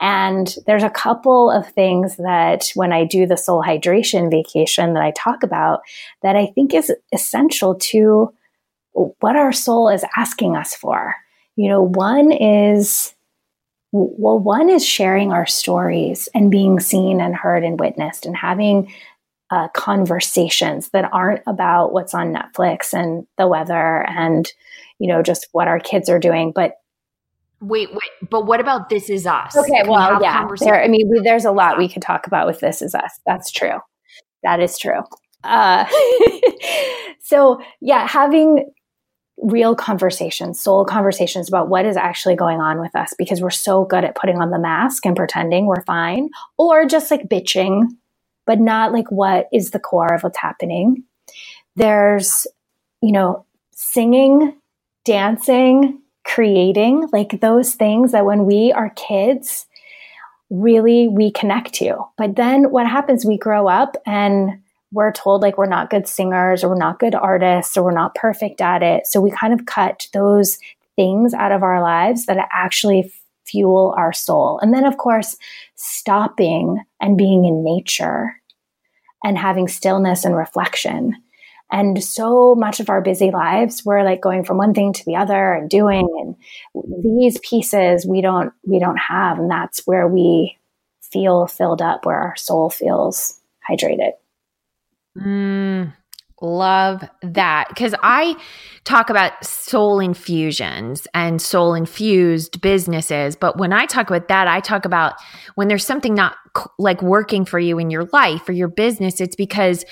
And 0.00 0.56
there's 0.66 0.82
a 0.82 0.90
couple 0.90 1.50
of 1.50 1.70
things 1.70 2.16
that 2.16 2.70
when 2.74 2.92
I 2.92 3.04
do 3.04 3.26
the 3.26 3.36
soul 3.36 3.62
hydration 3.62 4.28
vacation 4.28 4.94
that 4.94 5.02
I 5.04 5.12
talk 5.12 5.44
about 5.44 5.82
that 6.22 6.34
I 6.34 6.46
think 6.46 6.74
is 6.74 6.92
essential 7.12 7.76
to 7.76 8.32
what 8.92 9.36
our 9.36 9.52
soul 9.52 9.88
is 9.88 10.04
asking 10.16 10.56
us 10.56 10.74
for. 10.74 11.14
You 11.54 11.68
know, 11.68 11.82
one 11.82 12.32
is 12.32 13.14
well, 13.92 14.40
one 14.40 14.68
is 14.68 14.84
sharing 14.84 15.32
our 15.32 15.46
stories 15.46 16.28
and 16.34 16.50
being 16.50 16.80
seen 16.80 17.20
and 17.20 17.36
heard 17.36 17.62
and 17.62 17.78
witnessed 17.78 18.26
and 18.26 18.36
having 18.36 18.92
uh, 19.50 19.68
conversations 19.68 20.90
that 20.90 21.08
aren't 21.12 21.42
about 21.46 21.92
what's 21.92 22.14
on 22.14 22.34
Netflix 22.34 22.92
and 22.92 23.26
the 23.38 23.46
weather 23.46 24.04
and, 24.08 24.50
you 24.98 25.08
know, 25.08 25.22
just 25.22 25.48
what 25.52 25.68
our 25.68 25.78
kids 25.78 26.08
are 26.08 26.18
doing, 26.18 26.52
but 26.54 26.76
Wait, 27.60 27.88
wait, 27.92 28.28
but 28.28 28.44
what 28.44 28.60
about 28.60 28.90
This 28.90 29.08
Is 29.08 29.26
Us? 29.26 29.56
Okay, 29.56 29.70
Can 29.70 29.88
well, 29.88 30.18
we 30.18 30.24
yeah, 30.24 30.46
there, 30.60 30.82
I 30.82 30.88
mean, 30.88 31.08
we, 31.10 31.20
there's 31.20 31.46
a 31.46 31.50
lot 31.50 31.78
we 31.78 31.88
could 31.88 32.02
talk 32.02 32.26
about 32.26 32.46
with 32.46 32.60
This 32.60 32.82
Is 32.82 32.94
Us. 32.94 33.20
That's 33.24 33.50
true. 33.50 33.78
That 34.42 34.60
is 34.60 34.76
true. 34.76 35.00
Uh, 35.42 35.86
so, 37.20 37.62
yeah, 37.80 38.06
having 38.06 38.70
real 39.38 39.74
conversations, 39.74 40.60
soul 40.60 40.84
conversations 40.84 41.48
about 41.48 41.68
what 41.68 41.86
is 41.86 41.96
actually 41.96 42.36
going 42.36 42.60
on 42.60 42.80
with 42.80 42.94
us 42.94 43.14
because 43.18 43.40
we're 43.40 43.50
so 43.50 43.84
good 43.84 44.04
at 44.04 44.14
putting 44.14 44.40
on 44.40 44.50
the 44.50 44.58
mask 44.58 45.04
and 45.06 45.16
pretending 45.16 45.66
we're 45.66 45.82
fine 45.84 46.28
or 46.58 46.86
just 46.86 47.10
like 47.10 47.28
bitching, 47.28 47.88
but 48.46 48.60
not 48.60 48.92
like 48.92 49.10
what 49.10 49.48
is 49.52 49.70
the 49.70 49.78
core 49.78 50.12
of 50.12 50.22
what's 50.22 50.38
happening. 50.38 51.04
There's, 51.76 52.46
you 53.00 53.12
know, 53.12 53.44
singing, 53.72 54.56
dancing, 55.04 56.00
creating, 56.24 57.08
like 57.12 57.40
those 57.40 57.74
things 57.74 58.12
that 58.12 58.24
when 58.24 58.44
we 58.46 58.72
are 58.72 58.90
kids, 58.90 59.66
really 60.50 61.08
we 61.08 61.30
connect 61.30 61.74
to. 61.74 61.98
But 62.16 62.36
then 62.36 62.70
what 62.70 62.86
happens, 62.86 63.24
we 63.24 63.38
grow 63.38 63.68
up 63.68 63.96
and 64.06 64.60
we're 64.92 65.12
told 65.12 65.42
like 65.42 65.58
we're 65.58 65.66
not 65.66 65.90
good 65.90 66.06
singers 66.06 66.62
or 66.62 66.68
we're 66.68 66.78
not 66.78 67.00
good 67.00 67.14
artists 67.14 67.76
or 67.76 67.82
we're 67.82 67.90
not 67.90 68.14
perfect 68.14 68.60
at 68.60 68.82
it. 68.82 69.06
So 69.06 69.20
we 69.20 69.30
kind 69.30 69.52
of 69.52 69.66
cut 69.66 70.06
those 70.12 70.58
things 70.96 71.34
out 71.34 71.50
of 71.50 71.62
our 71.62 71.82
lives 71.82 72.26
that 72.26 72.48
actually 72.52 73.12
fuel 73.54 73.94
our 73.96 74.12
soul. 74.12 74.58
And 74.60 74.74
then, 74.74 74.84
of 74.84 74.96
course, 74.96 75.36
stopping 75.76 76.82
and 77.00 77.16
being 77.16 77.44
in 77.44 77.62
nature 77.62 78.34
and 79.22 79.38
having 79.38 79.68
stillness 79.68 80.24
and 80.24 80.36
reflection. 80.36 81.14
And 81.70 82.02
so 82.02 82.56
much 82.56 82.80
of 82.80 82.90
our 82.90 83.00
busy 83.00 83.30
lives, 83.30 83.84
we're 83.84 84.02
like 84.02 84.20
going 84.20 84.44
from 84.44 84.58
one 84.58 84.74
thing 84.74 84.92
to 84.92 85.04
the 85.06 85.16
other 85.16 85.52
and 85.52 85.70
doing 85.70 86.08
and 86.20 86.36
these 87.02 87.38
pieces 87.38 88.04
we 88.06 88.20
don't 88.20 88.52
we 88.64 88.80
don't 88.80 88.98
have. 88.98 89.38
And 89.38 89.50
that's 89.50 89.86
where 89.86 90.08
we 90.08 90.58
feel 91.00 91.46
filled 91.46 91.80
up, 91.80 92.04
where 92.04 92.18
our 92.18 92.36
soul 92.36 92.70
feels 92.70 93.40
hydrated. 93.70 94.12
Mm, 95.16 95.92
love 96.44 97.02
that. 97.22 97.66
Because 97.68 97.94
I 98.02 98.36
talk 98.84 99.10
about 99.10 99.44
soul 99.44 99.98
infusions 99.98 101.06
and 101.14 101.40
soul 101.40 101.74
infused 101.74 102.60
businesses. 102.60 103.34
But 103.34 103.56
when 103.56 103.72
I 103.72 103.86
talk 103.86 104.08
about 104.08 104.28
that, 104.28 104.46
I 104.46 104.60
talk 104.60 104.84
about 104.84 105.14
when 105.54 105.68
there's 105.68 105.86
something 105.86 106.14
not 106.14 106.36
like 106.78 107.02
working 107.02 107.44
for 107.44 107.58
you 107.58 107.78
in 107.78 107.90
your 107.90 108.04
life 108.12 108.48
or 108.48 108.52
your 108.52 108.68
business, 108.68 109.20
it's 109.20 109.36
because 109.36 109.84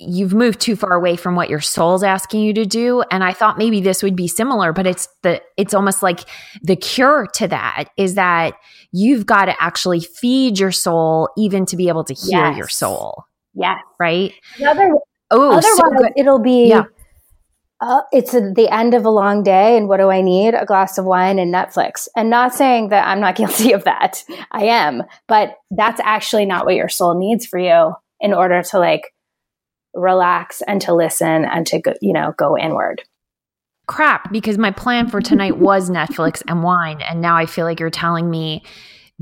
you've 0.00 0.34
moved 0.34 0.60
too 0.60 0.74
far 0.74 0.94
away 0.94 1.14
from 1.14 1.36
what 1.36 1.48
your 1.48 1.60
soul's 1.60 2.02
asking 2.02 2.40
you 2.40 2.52
to 2.52 2.64
do 2.64 3.04
and 3.12 3.22
i 3.22 3.32
thought 3.32 3.56
maybe 3.56 3.80
this 3.80 4.02
would 4.02 4.16
be 4.16 4.26
similar 4.26 4.72
but 4.72 4.84
it's 4.84 5.06
the 5.22 5.40
it's 5.56 5.74
almost 5.74 6.02
like 6.02 6.22
the 6.60 6.74
cure 6.74 7.28
to 7.32 7.46
that 7.46 7.84
is 7.96 8.16
that 8.16 8.54
you've 8.90 9.26
got 9.26 9.44
to 9.44 9.54
actually 9.62 10.00
feed 10.00 10.58
your 10.58 10.72
soul 10.72 11.28
even 11.38 11.64
to 11.64 11.76
be 11.76 11.86
able 11.86 12.02
to 12.02 12.14
hear 12.14 12.46
yes. 12.46 12.56
your 12.56 12.66
soul 12.66 13.26
Yes. 13.54 13.78
Right? 13.98 14.32
Oh, 15.32 15.52
otherwise, 15.52 15.76
so 15.76 16.08
it'll 16.16 16.38
be. 16.38 16.68
Yeah. 16.68 16.84
Uh, 17.80 18.02
it's 18.12 18.32
a, 18.32 18.52
the 18.54 18.72
end 18.72 18.94
of 18.94 19.04
a 19.04 19.10
long 19.10 19.42
day, 19.42 19.76
and 19.76 19.88
what 19.88 19.96
do 19.96 20.08
I 20.08 20.20
need? 20.20 20.54
A 20.54 20.64
glass 20.64 20.98
of 20.98 21.04
wine 21.04 21.40
and 21.40 21.52
Netflix. 21.52 22.06
And 22.14 22.30
not 22.30 22.54
saying 22.54 22.90
that 22.90 23.08
I'm 23.08 23.18
not 23.18 23.34
guilty 23.36 23.72
of 23.72 23.82
that. 23.84 24.22
I 24.52 24.66
am, 24.66 25.02
but 25.26 25.56
that's 25.72 26.00
actually 26.04 26.46
not 26.46 26.64
what 26.64 26.76
your 26.76 26.88
soul 26.88 27.18
needs 27.18 27.44
for 27.44 27.58
you 27.58 27.94
in 28.20 28.32
order 28.32 28.62
to 28.62 28.78
like 28.78 29.12
relax 29.94 30.62
and 30.66 30.80
to 30.82 30.94
listen 30.94 31.44
and 31.44 31.66
to 31.66 31.80
go, 31.80 31.92
you 32.00 32.12
know 32.12 32.32
go 32.38 32.56
inward 32.56 33.02
crap 33.86 34.32
because 34.32 34.56
my 34.56 34.70
plan 34.70 35.08
for 35.08 35.20
tonight 35.20 35.58
was 35.58 35.90
Netflix 35.90 36.42
and 36.48 36.62
wine 36.62 37.02
and 37.02 37.20
now 37.20 37.36
I 37.36 37.46
feel 37.46 37.66
like 37.66 37.78
you're 37.78 37.90
telling 37.90 38.30
me 38.30 38.62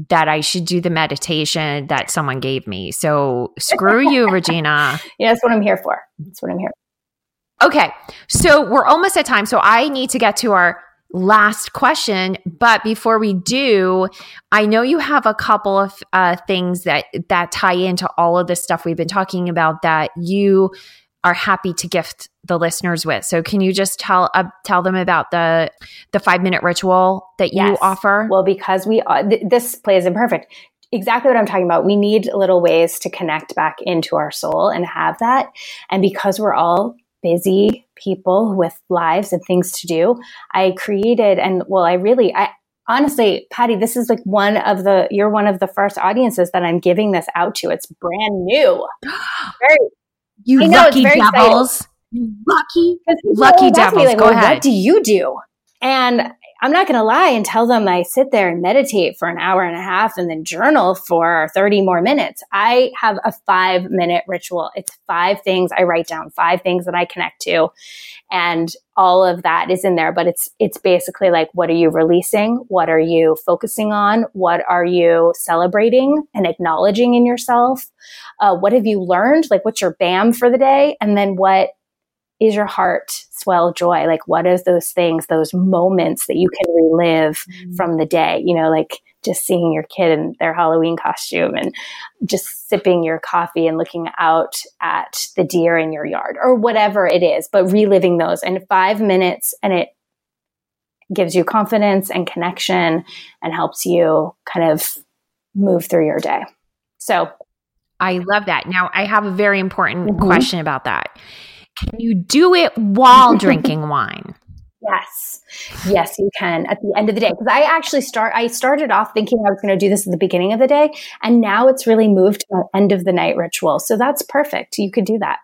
that 0.09 0.29
I 0.29 0.41
should 0.41 0.65
do 0.65 0.81
the 0.81 0.91
meditation 0.91 1.87
that 1.89 2.11
someone 2.11 2.41
gave 2.41 2.67
me. 2.67 2.91
So 2.93 3.53
screw 3.59 4.11
you, 4.11 4.27
Regena. 4.29 5.01
Yeah, 5.19 5.31
that's 5.31 5.43
what 5.43 5.53
I'm 5.53 5.63
here 5.63 5.77
for. 5.77 6.01
That's 6.19 6.43
what 6.43 6.51
I'm 6.51 6.59
here. 6.59 6.71
Okay. 7.63 7.91
So 8.29 8.69
we're 8.69 8.87
almost 8.87 9.17
at 9.17 9.27
time. 9.27 9.47
So 9.47 9.61
I 9.63 9.89
need 9.89 10.11
to 10.11 10.19
get 10.19 10.37
to 10.39 10.53
our 10.53 10.83
last 11.13 11.73
question. 11.73 12.37
But 12.47 12.83
before 12.85 13.19
we 13.19 13.35
do, 13.35 14.09
I 14.53 14.67
know 14.67 14.83
you 14.83 14.99
have 14.99 15.27
a 15.27 15.35
couple 15.35 15.79
of 15.79 15.95
uh, 16.13 16.37
things 16.47 16.85
that 16.85 17.07
that 17.29 17.53
tie 17.53 17.75
into 17.75 18.09
all 18.17 18.39
of 18.39 18.47
the 18.47 18.57
stuff 18.57 18.85
we've 18.85 18.97
been 18.97 19.09
talking 19.09 19.49
about 19.49 19.83
that 19.83 20.11
you 20.17 20.71
are 21.25 21.35
happy 21.35 21.73
to 21.75 21.89
gift 21.89 22.29
the 22.45 22.59
listeners 22.59 23.05
with. 23.05 23.25
So 23.25 23.43
can 23.43 23.61
you 23.61 23.73
just 23.73 23.99
tell 23.99 24.31
uh, 24.35 24.45
tell 24.65 24.83
them 24.83 24.95
about 24.95 25.31
the 25.31 25.71
the 26.13 26.21
5 26.21 26.43
minute 26.43 26.63
ritual 26.63 27.27
that 27.39 27.53
you 27.53 27.63
yes. 27.63 27.79
offer? 27.81 28.27
Well, 28.31 28.45
because 28.45 28.87
we 28.87 29.03
uh, 29.03 29.29
th- 29.29 29.43
this 29.49 29.77
plays 29.77 30.07
in 30.07 30.15
perfect. 30.15 30.53
Exactly 30.93 31.31
what 31.31 31.37
I'm 31.37 31.47
talking 31.47 31.67
about. 31.67 31.85
We 31.85 31.95
need 31.95 32.29
little 32.35 32.61
ways 32.61 32.99
to 33.01 33.11
connect 33.11 33.55
back 33.55 33.77
into 33.83 34.17
our 34.17 34.33
soul 34.33 34.69
and 34.69 34.85
have 34.85 35.17
that. 35.21 35.47
And 35.89 36.03
because 36.03 36.41
we're 36.41 36.55
all 36.55 36.97
busy 37.23 37.87
people 37.95 38.57
with 38.57 38.77
lives 38.89 39.33
and 39.33 39.41
things 39.47 39.71
to 39.73 39.87
do, 39.87 40.21
I 40.53 40.75
created 40.77 41.39
and 41.39 41.63
well, 41.69 41.85
I 41.85 41.93
really 41.93 42.35
I 42.35 42.49
honestly, 42.89 43.47
Patty, 43.51 43.77
this 43.77 43.97
is 43.97 44.09
like 44.09 44.21
one 44.25 44.57
of 44.57 44.85
the 44.85 45.07
you're 45.11 45.31
one 45.31 45.47
of 45.47 45.61
the 45.61 45.69
first 45.69 45.99
audiences 45.99 46.51
that 46.53 46.65
I'm 46.65 46.81
giving 46.81 47.13
this 47.13 47.27
out 47.37 47.55
to. 47.57 47.71
It's 47.71 47.87
brand 47.87 48.45
new. 48.45 48.87
Very 49.05 49.79
you 50.45 50.61
know, 50.61 50.67
lucky 50.67 51.03
devils. 51.05 51.87
You 52.13 52.35
lucky, 52.47 52.99
lucky 53.25 53.71
devils. 53.71 54.05
Like, 54.05 54.19
Go 54.19 54.27
well, 54.27 54.35
ahead. 54.35 54.57
What 54.57 54.63
do 54.63 54.71
you 54.71 55.03
do? 55.03 55.39
And 55.81 56.33
I'm 56.63 56.73
not 56.73 56.87
going 56.87 56.99
to 56.99 57.03
lie 57.03 57.29
and 57.29 57.45
tell 57.45 57.67
them 57.67 57.89
I 57.89 58.03
sit 58.03 58.33
there 58.33 58.51
and 58.51 58.61
meditate 58.61 59.19
for 59.19 59.29
an 59.29 59.39
hour 59.39 59.63
and 59.63 59.77
a 59.77 59.81
half 59.81 60.19
and 60.19 60.29
then 60.29 60.45
journal 60.45 60.95
for 60.95 61.49
30 61.55 61.81
more 61.81 62.03
minutes. 62.03 62.43
I 62.53 62.93
have 63.01 63.19
a 63.25 63.33
five 63.33 63.91
minute 63.91 64.25
ritual. 64.29 64.71
It's 64.75 64.93
five 65.07 65.41
things 65.41 65.71
I 65.77 65.85
write 65.85 66.07
down, 66.07 66.31
five 66.31 66.61
things 66.61 66.85
that 66.85 66.95
I 66.95 67.07
connect 67.07 67.41
to. 67.43 67.69
And 68.31 68.71
all 68.95 69.25
of 69.25 69.43
that 69.43 69.71
is 69.71 69.85
in 69.85 69.97
there, 69.97 70.13
but 70.13 70.27
it's, 70.27 70.51
it's 70.59 70.77
basically 70.77 71.31
like, 71.31 71.49
what 71.55 71.71
are 71.71 71.75
you 71.75 71.89
releasing? 71.89 72.57
What 72.69 72.91
are 72.91 73.01
you 73.01 73.37
focusing 73.47 73.93
on? 73.93 74.27
What 74.35 74.63
are 74.69 74.85
you 74.85 75.33
celebrating 75.37 76.25
and 76.35 76.47
acknowledging 76.47 77.15
in 77.15 77.25
yourself? 77.25 77.91
Uh, 78.39 78.55
what 78.55 78.75
have 78.75 78.85
you 78.85 79.03
learned? 79.03 79.47
Like, 79.51 79.65
what's 79.65 79.81
your 79.81 79.97
BAM 79.99 80.35
for 80.35 80.51
the 80.51 80.59
day? 80.59 80.99
And 81.01 81.17
then 81.17 81.37
what 81.37 81.71
is 82.41 82.55
your 82.55 82.67
heart 82.67 83.11
swell 83.31 83.73
joy? 83.73 84.07
Like, 84.07 84.27
what 84.27 84.47
is 84.47 84.65
those 84.65 84.91
things, 84.91 85.27
those 85.27 85.53
moments 85.53 86.27
that 86.27 86.37
you 86.37 86.49
can 86.49 86.75
relive 86.75 87.45
mm-hmm. 87.45 87.75
from 87.75 87.99
the 87.99 88.07
day? 88.07 88.43
You 88.45 88.55
know, 88.55 88.71
like 88.71 89.01
just 89.23 89.45
seeing 89.45 89.73
your 89.73 89.83
kid 89.85 90.19
in 90.19 90.35
their 90.41 90.55
Halloween 90.55 90.97
costume 90.97 91.55
and 91.55 91.75
just 92.25 92.69
sipping 92.69 93.05
your 93.05 93.19
coffee 93.19 93.67
and 93.67 93.77
looking 93.77 94.09
out 94.19 94.63
at 94.81 95.27
the 95.37 95.45
deer 95.45 95.77
in 95.77 95.93
your 95.93 96.07
yard 96.07 96.37
or 96.43 96.55
whatever 96.55 97.07
it 97.07 97.23
is, 97.23 97.49
but 97.53 97.71
reliving 97.71 98.17
those 98.17 98.43
in 98.43 98.65
five 98.69 99.01
minutes 99.01 99.55
and 99.63 99.73
it 99.73 99.91
gives 101.13 101.35
you 101.35 101.45
confidence 101.45 102.11
and 102.11 102.27
connection 102.27 103.05
and 103.43 103.53
helps 103.53 103.85
you 103.85 104.35
kind 104.47 104.71
of 104.71 104.97
move 105.55 105.87
through 105.87 106.07
your 106.07 106.21
day. 106.21 106.43
So 106.99 107.31
I 107.99 108.19
love 108.19 108.47
that. 108.47 108.67
Now, 108.67 108.91
I 108.95 109.05
have 109.05 109.25
a 109.27 109.31
very 109.31 109.61
important 109.61 110.09
mm-hmm. 110.09 110.25
question 110.25 110.61
about 110.61 110.85
that. 110.85 111.19
Can 111.81 112.01
you 112.01 112.15
do 112.15 112.55
it 112.55 112.77
while 112.77 113.37
drinking 113.39 113.89
wine? 113.89 114.35
Yes. 114.83 115.43
Yes, 115.87 116.19
you 116.19 116.31
can 116.39 116.67
at 116.67 116.81
the 116.81 116.93
end 116.97 117.09
of 117.09 117.15
the 117.15 117.21
day. 117.21 117.31
Because 117.31 117.47
I 117.51 117.63
actually 117.63 118.01
start 118.01 118.33
I 118.35 118.47
started 118.47 118.91
off 118.91 119.13
thinking 119.13 119.39
I 119.39 119.51
was 119.51 119.61
going 119.61 119.77
to 119.77 119.85
do 119.85 119.91
this 119.91 120.07
at 120.07 120.11
the 120.11 120.17
beginning 120.17 120.53
of 120.53 120.59
the 120.59 120.67
day. 120.67 120.91
And 121.23 121.41
now 121.41 121.69
it's 121.69 121.87
really 121.87 122.09
moved 122.09 122.41
to 122.41 122.47
the 122.51 122.65
end 122.75 122.93
of 122.93 123.05
the 123.05 123.13
night 123.13 123.37
ritual. 123.37 123.79
So 123.79 123.97
that's 123.97 124.23
perfect. 124.23 124.79
You 124.79 124.91
could 124.91 125.05
do 125.05 125.19
that. 125.19 125.39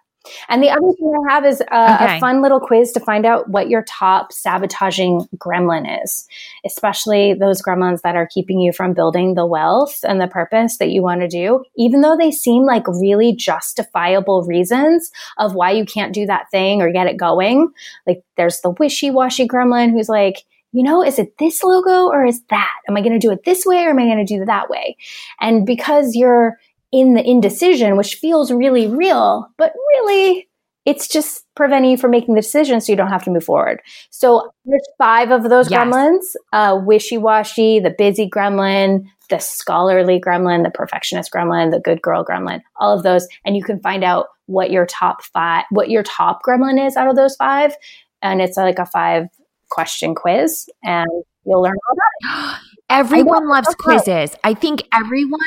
And 0.49 0.63
the 0.63 0.71
other 0.71 0.93
thing 0.99 1.13
I 1.29 1.35
have 1.35 1.45
is 1.45 1.61
uh, 1.61 1.99
okay. 2.01 2.17
a 2.17 2.21
fun 2.21 2.43
little 2.43 2.61
quiz 2.61 2.93
to 2.93 3.01
find 3.01 3.27
out 3.27 3.49
what 3.49 3.69
your 3.69 3.83
top 3.83 4.33
sabotaging 4.33 5.29
gremlin 5.37 6.03
is, 6.03 6.27
especially 6.65 7.35
those 7.35 7.63
gremlins 7.63 8.03
that 8.03 8.17
are 8.17 8.29
keeping 8.33 8.61
you 8.61 8.73
from 8.73 8.93
building 8.93 9.35
the 9.35 9.47
wealth 9.47 10.01
and 10.03 10.21
the 10.21 10.29
purpose 10.29 10.79
that 10.79 10.91
you 10.91 11.03
want 11.03 11.21
to 11.21 11.29
do. 11.29 11.65
Even 11.77 12.01
though 12.01 12.17
they 12.17 12.31
seem 12.31 12.65
like 12.65 12.87
really 12.89 13.35
justifiable 13.35 14.43
reasons 14.45 15.11
of 15.39 15.55
why 15.55 15.71
you 15.71 15.85
can't 15.85 16.15
do 16.15 16.27
that 16.27 16.51
thing 16.51 16.83
or 16.83 16.93
get 16.93 17.07
it 17.07 17.17
going. 17.17 17.73
Like 18.07 18.23
there's 18.37 18.61
the 18.61 18.71
wishy 18.71 19.11
washy 19.11 19.47
gremlin 19.47 19.91
who's 19.91 20.09
like, 20.09 20.45
you 20.73 20.83
know, 20.83 21.03
is 21.03 21.19
it 21.19 21.39
this 21.39 21.63
logo 21.63 22.09
or 22.09 22.27
is 22.27 22.43
that? 22.51 22.75
Am 22.89 22.97
I 22.97 23.01
going 23.01 23.13
to 23.13 23.19
do 23.19 23.31
it 23.31 23.45
this 23.45 23.65
way 23.65 23.85
or 23.85 23.91
am 23.91 23.99
I 23.99 24.05
going 24.05 24.25
to 24.25 24.25
do 24.25 24.43
it 24.43 24.47
that 24.47 24.69
way? 24.69 24.97
And 25.41 25.65
because 25.65 26.15
you're 26.15 26.59
in 26.93 27.15
the 27.15 27.29
indecision, 27.29 27.97
which 27.97 28.15
feels 28.17 28.53
really 28.53 28.87
real, 28.89 29.49
but 29.59 29.73
really 29.75 30.49
it's 30.87 31.09
just 31.09 31.45
preventing 31.57 31.91
you 31.91 31.97
from 31.97 32.13
making 32.13 32.35
the 32.37 32.41
decision 32.41 32.81
so 32.81 32.93
you 32.93 32.97
don't 32.97 33.09
have 33.09 33.25
to 33.25 33.31
move 33.31 33.45
forward. 33.45 33.83
So 34.11 34.53
there's 34.65 34.87
five 34.99 35.33
of 35.33 35.51
those 35.51 35.69
yes. 35.69 35.83
gremlins, 35.83 36.37
uh, 36.53 36.81
wishy-washy, 36.81 37.81
the 37.81 37.91
busy 37.91 38.31
gremlin, 38.31 39.05
the 39.29 39.41
scholarly 39.41 40.21
gremlin, 40.21 40.63
the 40.63 40.71
perfectionist 40.71 41.33
gremlin, 41.33 41.73
the 41.73 41.81
good 41.81 42.01
girl 42.03 42.25
gremlin, 42.25 42.63
all 42.77 42.97
of 42.97 43.03
those. 43.03 43.27
And 43.45 43.57
you 43.57 43.65
can 43.65 43.81
find 43.81 44.05
out 44.05 44.29
what 44.47 44.71
your 44.71 44.87
top 44.87 45.25
five, 45.25 45.65
what 45.71 45.91
your 45.91 46.05
top 46.05 46.43
gremlin 46.47 46.87
is 46.87 46.97
out 46.97 47.09
of 47.09 47.17
those 47.17 47.35
five. 47.35 47.75
And 48.23 48.41
it's 48.41 48.57
like 48.57 48.79
a 48.79 48.87
five 48.87 49.27
question 49.71 50.15
quiz 50.15 50.69
and 50.85 51.09
you'll 51.45 51.63
learn 51.63 51.75
all 51.89 51.97
that. 52.23 52.61
Everyone 52.91 53.49
loves 53.49 53.75
quizzes. 53.81 54.37
I 54.45 54.55
think 54.55 54.85
everyone 54.95 55.41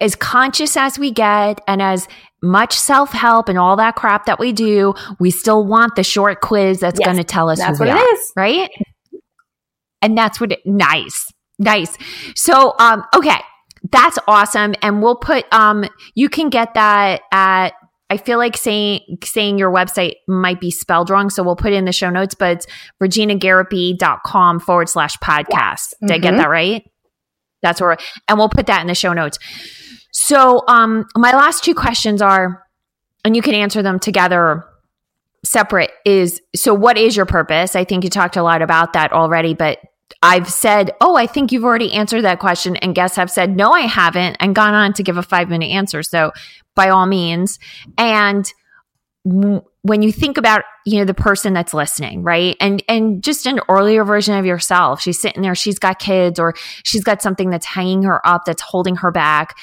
as 0.00 0.14
conscious 0.14 0.76
as 0.76 0.98
we 0.98 1.10
get 1.10 1.60
and 1.66 1.80
as 1.82 2.08
much 2.42 2.78
self 2.78 3.12
help 3.12 3.48
and 3.48 3.58
all 3.58 3.76
that 3.76 3.96
crap 3.96 4.26
that 4.26 4.38
we 4.38 4.52
do, 4.52 4.94
we 5.18 5.30
still 5.30 5.64
want 5.64 5.96
the 5.96 6.04
short 6.04 6.40
quiz 6.40 6.80
that's 6.80 7.00
yes, 7.00 7.06
going 7.06 7.16
to 7.16 7.24
tell 7.24 7.50
us 7.50 7.58
that's 7.58 7.78
who 7.78 7.84
what 7.84 7.94
we 7.94 8.00
it 8.00 8.04
are, 8.04 8.14
is. 8.14 8.32
right? 8.36 8.70
And 10.02 10.16
that's 10.16 10.40
what 10.40 10.52
it, 10.52 10.60
nice, 10.66 11.32
nice. 11.58 11.96
So, 12.36 12.74
um, 12.78 13.02
okay, 13.14 13.38
that's 13.90 14.18
awesome. 14.28 14.74
And 14.82 15.02
we'll 15.02 15.16
put, 15.16 15.46
um, 15.52 15.84
you 16.14 16.28
can 16.28 16.50
get 16.50 16.74
that 16.74 17.22
at, 17.32 17.72
I 18.10 18.18
feel 18.18 18.36
like 18.36 18.56
saying 18.56 19.00
saying 19.24 19.58
your 19.58 19.72
website 19.72 20.16
might 20.28 20.60
be 20.60 20.70
spelled 20.70 21.08
wrong, 21.08 21.30
so 21.30 21.42
we'll 21.42 21.56
put 21.56 21.72
it 21.72 21.76
in 21.76 21.86
the 21.86 21.92
show 21.92 22.10
notes, 22.10 22.34
but 22.34 22.58
it's 22.58 22.66
regenagarrepy.com 23.02 24.60
forward 24.60 24.90
slash 24.90 25.16
podcast. 25.16 25.48
Yes. 25.50 25.94
Did 26.00 26.06
mm-hmm. 26.06 26.12
I 26.12 26.18
get 26.18 26.28
mm-hmm. 26.28 26.42
that 26.42 26.48
right? 26.50 26.82
That's 27.64 27.80
where, 27.80 27.96
and 28.28 28.38
we'll 28.38 28.48
put 28.48 28.66
that 28.66 28.80
in 28.80 28.86
the 28.86 28.94
show 28.94 29.12
notes. 29.12 29.40
So, 30.12 30.62
um, 30.68 31.06
my 31.16 31.32
last 31.32 31.64
two 31.64 31.74
questions 31.74 32.22
are, 32.22 32.62
and 33.24 33.34
you 33.34 33.42
can 33.42 33.54
answer 33.54 33.82
them 33.82 33.98
together 33.98 34.64
separate 35.44 35.90
is 36.04 36.40
so 36.54 36.72
what 36.72 36.96
is 36.96 37.16
your 37.16 37.26
purpose? 37.26 37.76
I 37.76 37.84
think 37.84 38.04
you 38.04 38.10
talked 38.10 38.36
a 38.36 38.42
lot 38.42 38.62
about 38.62 38.92
that 38.94 39.12
already, 39.12 39.54
but 39.54 39.78
I've 40.22 40.48
said, 40.48 40.92
oh, 41.00 41.16
I 41.16 41.26
think 41.26 41.52
you've 41.52 41.64
already 41.64 41.92
answered 41.92 42.22
that 42.22 42.38
question. 42.38 42.76
And 42.76 42.94
guests 42.94 43.16
have 43.16 43.30
said, 43.30 43.56
no, 43.56 43.72
I 43.72 43.82
haven't, 43.82 44.36
and 44.40 44.54
gone 44.54 44.74
on 44.74 44.92
to 44.94 45.02
give 45.02 45.18
a 45.18 45.22
five 45.22 45.48
minute 45.48 45.70
answer. 45.70 46.02
So 46.02 46.32
by 46.74 46.88
all 46.88 47.06
means. 47.06 47.58
And 47.98 48.50
when 49.24 50.02
you 50.02 50.12
think 50.12 50.36
about 50.36 50.64
you 50.84 50.98
know 50.98 51.04
the 51.04 51.14
person 51.14 51.54
that's 51.54 51.72
listening 51.72 52.22
right? 52.22 52.56
And 52.60 52.82
and 52.88 53.22
just 53.22 53.46
an 53.46 53.60
earlier 53.68 54.04
version 54.04 54.34
of 54.36 54.44
yourself. 54.44 55.00
She's 55.00 55.20
sitting 55.20 55.42
there 55.42 55.54
she's 55.54 55.78
got 55.78 55.98
kids 55.98 56.38
or 56.38 56.54
she's 56.82 57.02
got 57.04 57.22
something 57.22 57.50
that's 57.50 57.66
hanging 57.66 58.02
her 58.02 58.24
up 58.26 58.44
that's 58.44 58.62
holding 58.62 58.96
her 58.96 59.10
back 59.10 59.56